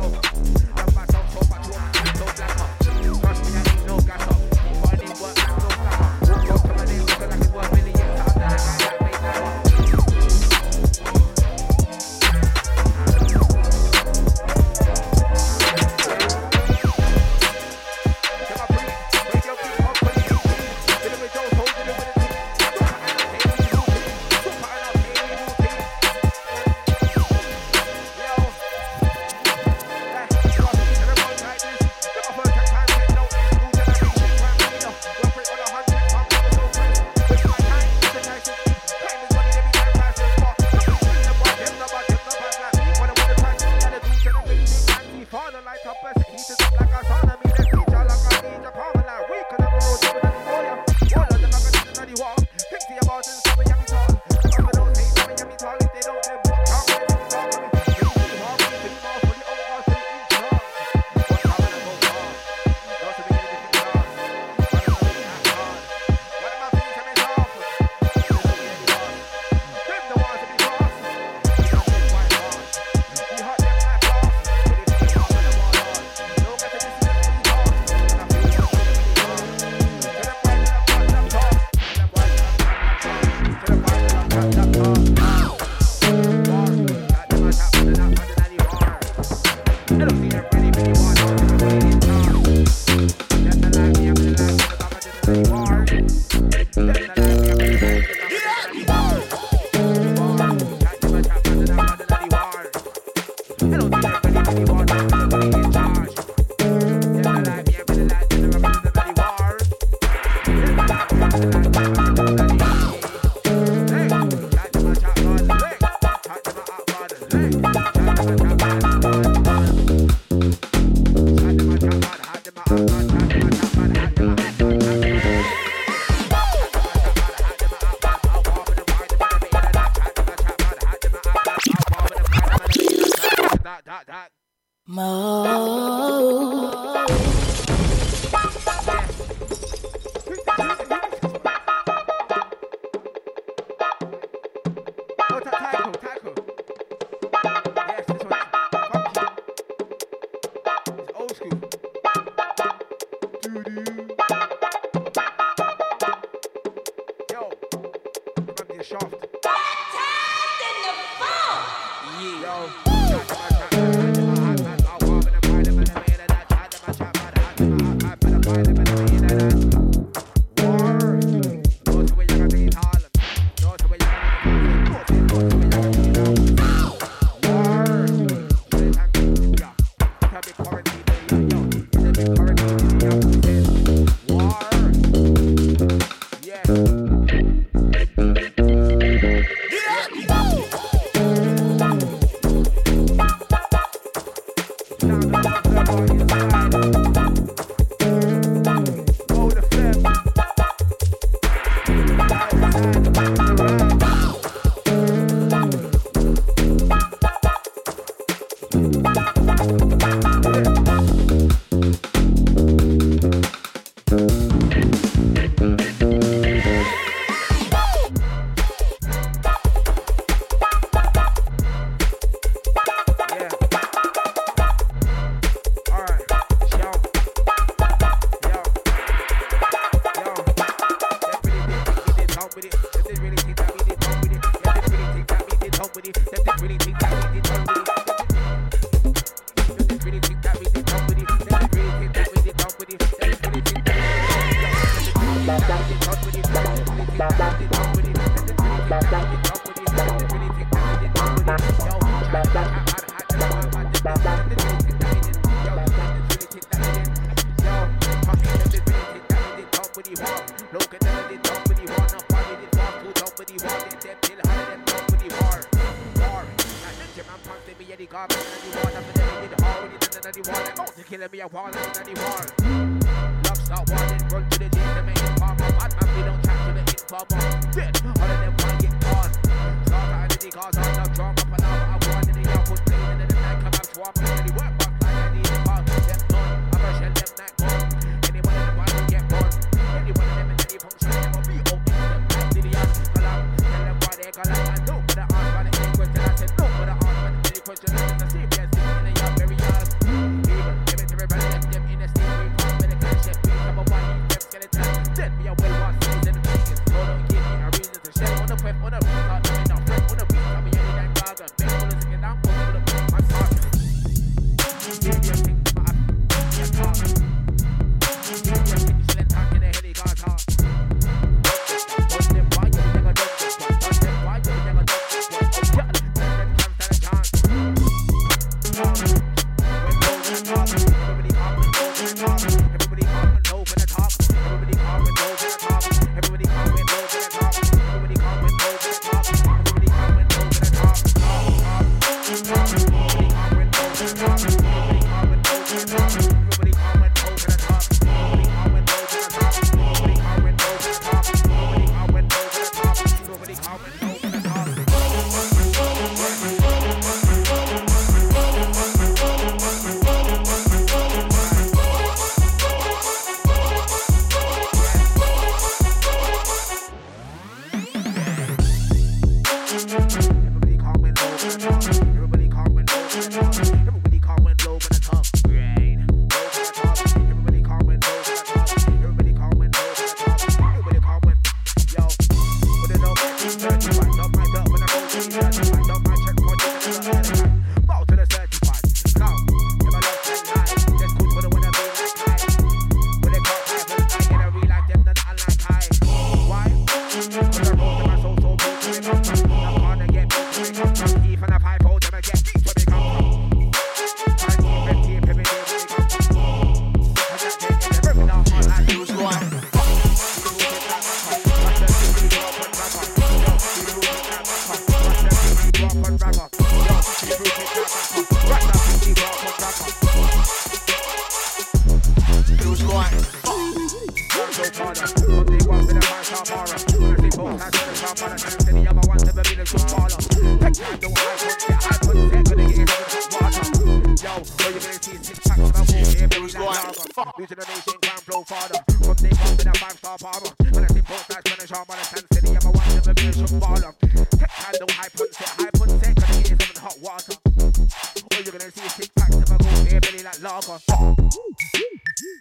Fuck 437.01 437.37
the 437.37 437.65
nation, 437.65 437.97
can't 438.03 438.27
blow 438.27 438.43
father. 438.45 438.77
From 438.93 439.01
the 439.01 439.33
one 439.33 439.57
with 439.57 439.67
a 439.67 439.73
five 439.81 439.97
star 439.97 440.19
bomber. 440.21 440.53
and 440.61 440.85
it's 440.85 440.93
see 440.93 441.01
both 441.01 441.25
sides, 441.33 441.49
when 441.49 441.61
I 441.61 441.65
show 441.65 441.85
my 441.89 441.97
stand 442.05 442.27
steady, 442.29 442.51
I'm 442.53 442.67
a 442.67 442.71
one 442.77 442.99
of 442.99 443.09
a 443.09 443.15
bitch 443.17 443.41
of 443.41 443.51
baller. 443.57 443.93
Tech 444.37 444.51
handle, 444.51 444.89
high 444.93 445.09
punch, 445.17 445.33
set 445.33 445.49
high 445.49 445.73
punch, 445.73 445.97
set, 445.97 446.21
gonna 446.21 446.53
in 446.53 446.61
some 446.61 446.83
hot 446.85 446.97
water. 447.01 447.35
All 447.41 448.43
you're 448.45 448.53
gonna 448.53 448.71
see 448.71 448.85
is 448.85 448.93
six 448.93 449.09
packs 449.17 449.37
of 449.37 449.49
a 449.49 449.57
gold 449.57 449.89
beer 449.89 450.01
belly 450.01 450.23
like 450.23 450.43
lager. 450.45 450.77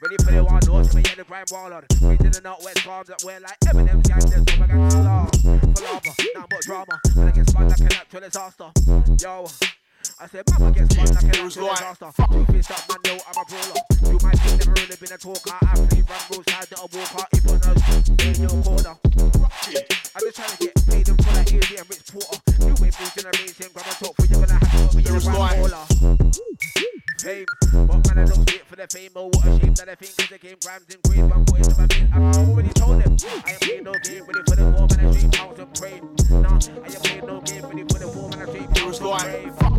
Ready 0.03 0.17
for 0.23 0.31
the 0.31 0.43
one 0.43 0.59
door, 0.59 0.83
so 0.83 0.95
we 0.95 1.03
get 1.03 1.17
the 1.17 1.23
grind 1.23 1.47
waller. 1.51 1.79
on. 1.79 2.09
We 2.09 2.17
did 2.17 2.33
the 2.33 2.41
northwest 2.43 2.75
west 2.75 2.87
farms 2.87 3.07
that 3.07 3.23
wear 3.23 3.39
like 3.39 3.59
Eminem's 3.63 4.07
gangsters, 4.07 4.43
come 4.43 4.63
against 4.63 4.97
the 4.97 5.03
law. 5.03 5.25
For 5.39 5.83
lava, 5.87 6.11
nothing 6.35 6.51
but 6.51 6.61
drama. 6.67 6.95
And 7.15 7.29
I 7.29 7.31
get 7.31 7.49
spun 7.49 7.67
like 7.69 7.79
an 7.79 7.93
actual 7.95 8.19
disaster. 8.19 8.71
Yo. 9.23 9.47
I 10.21 10.27
said, 10.27 10.43
Mama 10.51 10.73
gets 10.73 10.97
one 10.97 11.07
like 11.07 11.23
a 11.23 11.43
disaster. 11.43 12.11
Two 12.29 12.45
fist 12.51 12.71
up, 12.71 12.83
man, 12.89 12.97
no, 13.05 13.23
I'm 13.23 13.39
a 13.39 13.45
brawler. 13.47 13.79
You 14.11 14.19
might 14.21 14.37
have 14.37 14.59
never 14.59 14.75
really 14.75 14.95
been 14.99 15.13
a 15.13 15.17
talker. 15.17 15.55
I 15.63 15.73
play 15.87 16.03
Rambo's 16.03 16.43
side 16.43 16.67
that 16.67 16.75
I 16.75 16.87
walk 16.91 17.15
out, 17.15 17.31
if 17.31 17.47
I 17.47 17.55
know, 17.63 17.71
in 18.27 18.35
your 18.43 18.51
corner. 18.59 18.99
I'm 18.99 20.23
just 20.27 20.35
trying 20.35 20.51
to 20.51 20.57
get 20.59 20.75
paid 20.91 21.07
and 21.07 21.23
full 21.23 21.39
of 21.39 21.47
easy 21.47 21.75
and 21.79 21.87
rich 21.87 22.11
porter. 22.11 22.35
New 22.59 22.75
way 22.83 22.91
bulls 22.91 23.15
in 23.15 23.23
a 23.23 23.31
race, 23.39 23.55
grab 23.63 23.87
a 23.87 23.95
top, 23.95 24.11
for 24.11 24.25
you're 24.27 24.43
gonna 24.43 24.59
have 24.59 24.91
to 24.91 24.99
put 24.99 25.07
a 25.07 25.23
baller. 25.23 25.87
Fame, 27.23 27.45
but 27.87 27.99
man, 28.03 28.19
I 28.19 28.25
don't 28.27 28.43
do 28.43 28.57
for 28.67 28.75
the 28.75 28.87
fame. 28.91 29.11
Oh, 29.15 29.27
what 29.27 29.45
a 29.45 29.59
shame 29.59 29.73
that 29.75 29.87
I 29.87 29.95
think 29.95 30.17
cause 30.19 30.27
the 30.27 30.37
game 30.37 30.57
grams 30.59 30.83
in 30.91 30.99
grade 31.07 31.31
one 31.31 31.45
foot 31.47 31.63
into 31.63 31.79
my 31.79 31.87
veins. 31.87 32.11
I've 32.11 32.49
already 32.49 32.73
told 32.75 33.03
them 33.03 33.15
I 33.23 33.51
ain't 33.51 33.59
playing 33.61 33.83
no 33.83 33.93
game, 34.03 34.23
ready 34.27 34.43
for 34.43 34.55
the 34.59 34.67
form 34.75 34.89
and 34.91 34.99
I 34.99 35.11
dream, 35.15 35.31
pounds 35.31 35.59
and 35.59 35.73
praying. 35.79 36.03
Nah, 36.27 36.59
I 36.59 36.91
ain't 36.91 37.03
playing 37.07 37.25
no 37.25 37.39
game, 37.39 37.63
ready 37.63 37.83
for 37.87 37.99
the 37.99 38.07
form 38.11 38.33
and 38.33 38.43
I 38.43 38.45
dream, 38.51 38.67
pounds 38.67 38.99
and 38.99 39.11
praying. 39.15 39.78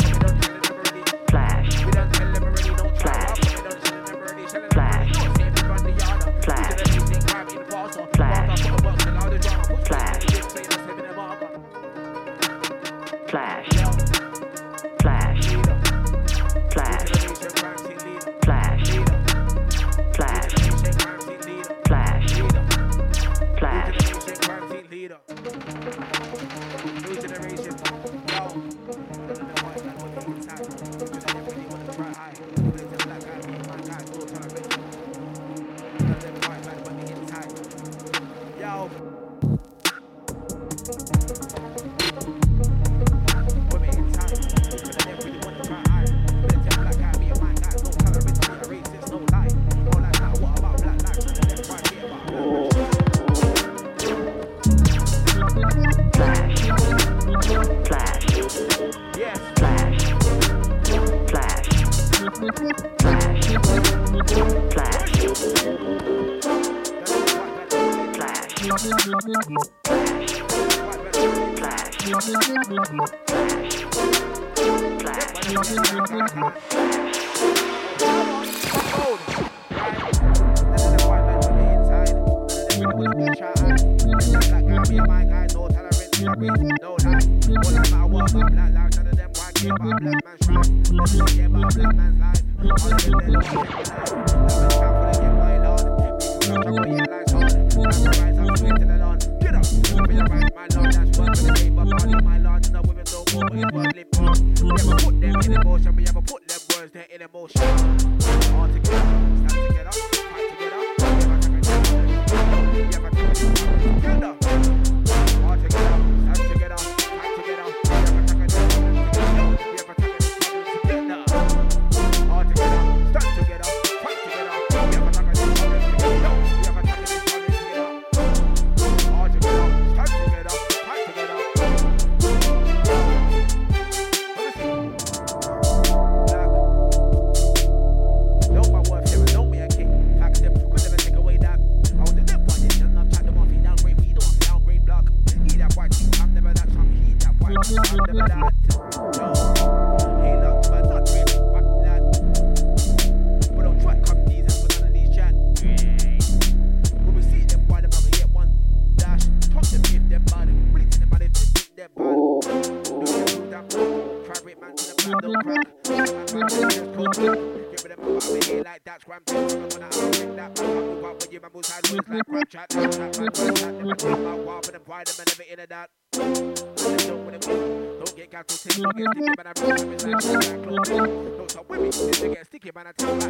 I 182.99 183.20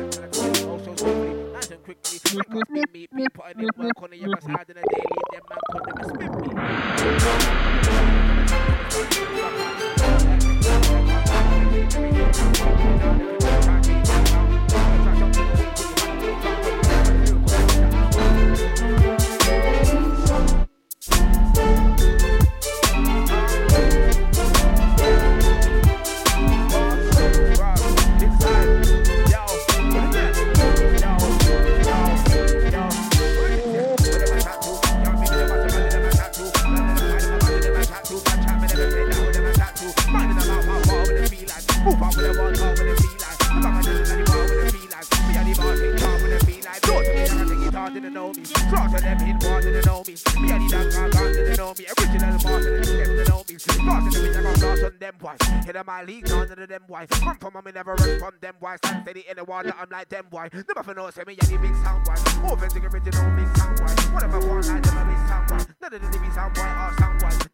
I'm 59.70 59.90
like 59.90 60.10
them 60.10 60.26
boy. 60.30 60.50
Never 60.54 60.84
for 60.84 60.94
no 60.94 61.10
say 61.10 61.24
me 61.26 61.38
any 61.44 61.58
big 61.58 61.76
sound 61.84 62.06
boy. 62.06 62.14
Authentic 62.14 62.84
original 62.86 63.36
big 63.36 63.58
sound 63.58 63.78
boy. 63.78 63.94
Whatever 64.14 64.40
one 64.40 64.58
like 64.58 64.84
them 64.84 64.98
a 64.98 65.06
big 65.06 65.28
sound 65.28 65.48
boy. 65.48 65.74
None 65.82 65.94
of 65.94 66.02
the 66.02 66.20
or 66.20 66.34
sound 66.34 66.54
boy. 66.54 66.81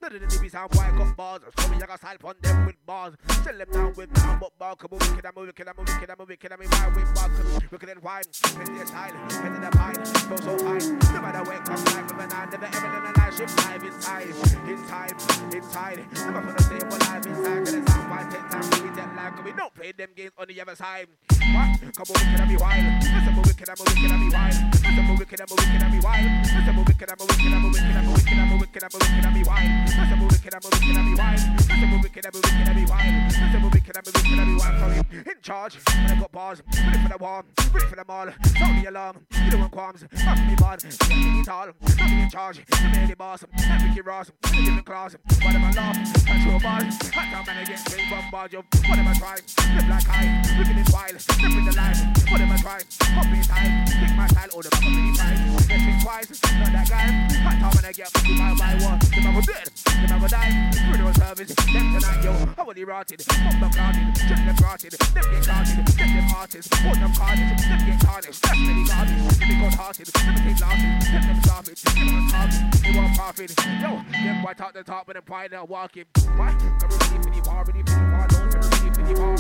None 0.10 0.22
the 0.22 0.28
nibby 0.28 0.48
sound 0.48 0.72
boy 0.72 0.88
got 0.98 1.18
bars. 1.18 1.42
So 1.60 1.68
me 1.68 1.76
I 1.76 1.86
got 1.86 2.00
style 2.00 2.16
on 2.24 2.36
them 2.40 2.66
with 2.66 2.86
bars. 2.86 3.14
Sell 3.44 3.58
them 3.58 3.68
down 3.74 3.94
with 3.98 4.10
nothing 4.16 4.38
but 4.40 4.58
bar. 4.58 4.76
Come 4.78 4.92
on, 4.94 5.00
wicked, 5.00 5.26
I'm 5.26 5.34
a 5.36 5.42
wicked, 5.42 5.68
I'm 5.68 5.76
a 5.78 5.82
wicked, 5.82 6.10
I'm 6.10 6.20
a 6.20 6.24
wicked, 6.24 6.52
I'm 6.54 6.62
a 6.62 6.68
wild 6.70 6.96
with 6.96 7.14
bars. 7.14 7.72
Wicked 7.72 7.90
and 7.90 8.02
wine. 8.02 8.24
Head 8.56 8.68
their 8.68 8.86
style. 8.86 9.12
Head 9.12 9.54
to 9.54 9.60
the 9.60 9.72
pine. 9.76 10.06
So 10.06 10.36
so 10.38 10.58
fine. 10.64 11.00
No 11.12 11.22
matter 11.22 11.44
where 11.44 11.60
come 11.60 11.84
like 11.92 12.08
with 12.08 12.24
an 12.24 12.32
eye. 12.32 12.48
Never 12.50 12.66
ever 12.72 12.88
in 12.88 13.04
a 13.04 13.12
night 13.20 13.34
shift 13.36 13.58
live 13.68 13.84
inside. 13.84 14.32
Inside. 14.72 15.12
Inside. 15.52 16.00
Never 16.24 16.42
for 16.42 16.54
the 16.56 16.64
same 16.64 16.88
one 16.88 17.00
live 17.04 17.26
inside. 17.28 17.66
Cause 17.68 17.76
the 17.76 17.92
sound 17.92 18.08
boy 18.08 18.24
take 18.32 18.48
time 18.48 18.64
to 18.64 18.80
get 18.80 18.96
them 18.96 19.16
like. 19.18 19.44
We 19.44 19.52
don't 19.52 19.74
play 19.76 19.92
them 19.92 20.10
games 20.16 20.32
on 20.38 20.48
the 20.48 20.62
other 20.62 20.76
side. 20.78 21.08
What? 21.52 21.84
Come 21.84 22.08
on, 22.08 22.16
wicked, 22.16 22.40
I'm 22.40 22.56
a 22.56 22.58
wild. 22.64 23.04
Listen, 23.04 23.28
I'm 23.28 23.38
a 23.38 23.42
wicked, 23.44 23.68
I'm 23.68 23.76
a 23.76 23.84
wicked, 23.84 24.12
I'm 24.12 24.24
a 24.24 24.32
wild. 24.32 24.56
Listen, 24.72 24.88
I'm 24.88 25.10
a 25.10 25.16
wicked, 25.20 25.42
I'm 25.42 25.52
a 25.52 25.56
wicked, 25.60 25.84
I'm 25.84 25.92
a 25.92 26.00
wild. 26.00 26.24
Listen, 26.48 26.64
I'm 26.64 26.80
a 26.80 26.84
wicked, 26.88 27.12
I'm 27.12 27.20
a 27.20 27.26
wicked, 27.28 27.52
I'm 27.52 27.66
a 27.66 27.76
wicked, 27.76 27.92
I'm 27.92 28.08
a 28.08 28.12
wicked, 28.16 28.40
I'm 28.40 28.52
a 28.52 28.58
wicked, 28.58 28.84
I'm 28.84 28.96
a 28.96 29.18
I'm 29.28 29.36
a 29.36 29.44
wild. 29.44 29.68
I'm 29.68 29.76
a 29.76 29.97
I'm 29.97 29.97
a 29.97 29.97
wicked, 29.98 30.54
I'm 30.54 30.62
a 30.64 31.16
wild. 31.18 31.40
Listen, 31.58 31.84
I'm 31.84 31.94
a 31.94 32.02
wicked, 32.02 32.26
I'm 32.26 32.34
a 32.34 32.38
wicked, 32.38 32.68
I'm 32.68 32.78
a 32.78 32.90
wild. 32.90 33.34
I'm 33.38 33.64
a 33.64 33.70
wicked, 33.70 33.98
I'm 33.98 34.04
a 34.06 34.12
wicked, 34.14 34.40
I'm 34.40 34.50
a 34.50 34.58
wild. 34.58 34.80
Sorry, 34.80 34.98
in 35.26 35.42
charge. 35.42 35.76
When 35.76 36.12
I 36.12 36.20
got 36.20 36.32
bars, 36.32 36.62
ready 36.86 37.00
for 37.04 37.10
the 37.10 37.18
war, 37.18 37.44
ready 37.74 37.88
for 37.88 37.96
them 37.96 38.06
all. 38.10 38.28
Sound 38.58 38.86
the 38.86 38.90
alarm, 38.90 39.26
you 39.44 39.52
don't 39.52 39.60
want 39.62 39.72
qualms. 39.72 40.06
Fuck 40.12 40.38
me 40.40 40.56
bad, 40.56 40.84
yeah, 40.84 41.42
it 41.42 41.50
all. 41.50 41.70
I'm 42.00 42.20
in 42.20 42.30
charge, 42.30 42.64
I'm 42.74 43.08
the 43.08 43.16
boss. 43.16 43.46
I'm 43.58 43.90
Ricky 43.90 44.02
Ross, 44.02 44.32
I'm 44.46 44.68
in 44.68 44.76
the 44.76 44.84
class. 44.84 45.16
What 45.42 45.56
am 45.56 45.66
I 45.66 45.72
laugh? 45.72 45.98
Control 46.26 46.60
ball. 46.60 46.84
Hot 47.14 47.32
down 47.32 47.46
man 47.46 47.64
against 47.64 47.96
me, 47.96 48.04
bombard 48.10 48.54
you. 48.54 48.64
What 48.88 49.00
am 49.00 49.08
I 49.08 49.14
trying? 49.14 49.42
Live 49.76 49.90
like 49.90 50.10
I, 50.10 50.44
living 50.58 50.78
it 50.78 50.90
wild. 50.94 51.14
Live 51.14 51.58
in 51.58 51.66
the 51.66 51.76
life. 51.76 52.00
What 52.32 52.42
am 52.42 52.52
I 52.52 52.58
trying? 52.58 52.86
Hop 53.16 53.26
in 53.26 53.42
time, 53.44 53.86
pick 53.88 54.16
my 54.16 54.28
style, 54.28 54.50
all 54.54 54.62
the 54.62 54.70
back 54.70 54.84
of 54.84 54.94
the 54.94 55.18
time. 55.18 56.02
Twice, 56.02 56.30
not 56.60 56.72
that 56.72 56.90
guy. 56.90 57.08
Hot 57.44 57.60
down 57.60 57.74
man 57.76 57.92
against 57.92 58.24
me, 58.24 58.38
my 58.38 58.54
by 58.56 58.74
one. 58.84 59.00
Them 59.00 59.34
have 59.34 59.44
a 59.44 59.48
bit, 59.48 59.72
them 59.88 60.10
have 60.10 60.24
a 60.24 60.28
die. 60.28 60.72
Funeral 60.88 61.14
service, 61.14 61.54
them 61.56 61.94
tonight, 61.94 62.24
yo. 62.24 62.34
How 62.56 62.68
are 62.68 62.74
they? 62.74 62.84
Fuck 62.84 63.08
them 63.08 63.72
carded, 63.72 64.16
them 64.16 64.56
rotted. 64.62 64.94
Them 64.94 65.26
get 65.32 65.46
carded, 65.46 65.86
them 65.88 66.10
get 66.10 66.36
artists. 66.36 66.70
Put 66.70 67.00
them 67.00 67.14
carded, 67.14 67.58
them 67.58 67.80
get 67.86 68.00
tarnished. 68.02 68.42
That's 68.44 68.60
many 68.60 68.84
garbage, 68.86 69.38
them 69.40 69.60
cold 69.60 69.74
hearted. 69.74 70.08
Them 70.08 70.36
take 70.36 70.60
losses, 70.62 71.08
them 71.12 71.22
them 71.28 71.40
starving. 71.44 71.76
Them 71.76 72.10
on 72.16 72.30
target, 72.30 72.82
they 72.82 72.92
want 72.98 73.16
profit. 73.16 73.52
Yo, 73.82 74.02
them 74.12 74.44
white 74.44 74.62
out 74.62 74.74
the 74.74 74.84
top 74.84 75.08
of 75.10 75.16
the 75.16 75.22
pride, 75.22 75.52
they're 75.52 75.64
walking. 75.66 76.06
What? 76.36 76.58
Come 76.58 76.90
ready 76.90 77.18
for 77.22 77.30
the 77.30 77.42
bar, 77.44 77.64
ready 77.66 77.84
bar, 77.84 78.28
don't 78.28 78.54
ready 78.54 78.90
for 78.92 79.04
the 79.04 79.14
bar. 79.14 79.36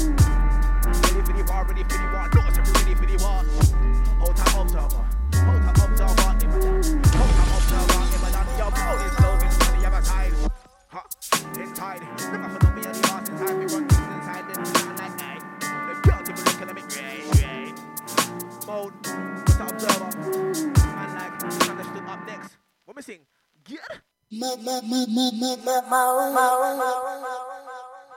Ready 0.88 1.22
for 1.26 1.34
the 1.34 1.44
bar, 1.44 1.65
ready 1.65 1.84
for 1.84 1.98
the 1.98 2.07
bar, 2.11 2.30
don't 2.30 2.57
ready 2.57 2.95
for 2.95 3.06
the 3.06 3.18
bar. 3.18 3.44
Hold 4.19 4.36
time 4.36 4.60
observer, 4.61 5.03
hold 5.34 5.61
time 5.61 5.80
observer, 5.84 6.32
hold 7.18 7.32
time 7.36 7.52
observer, 7.57 8.03
your 8.57 8.72
body 8.72 9.03
is 9.06 9.15
glowing, 9.15 9.36
it's 11.59 11.77
tight. 11.77 12.01
On 12.03 12.76
me 12.76 12.85
and 12.85 12.95
the 12.95 12.99
inside 12.99 13.26
the 13.26 14.57
town. 14.57 14.97
The. 14.97 15.07
Mode, 18.68 18.93
like, 21.15 21.51
stood 21.51 21.80
up 22.07 22.27
next. 22.27 22.57
What. 22.85 22.95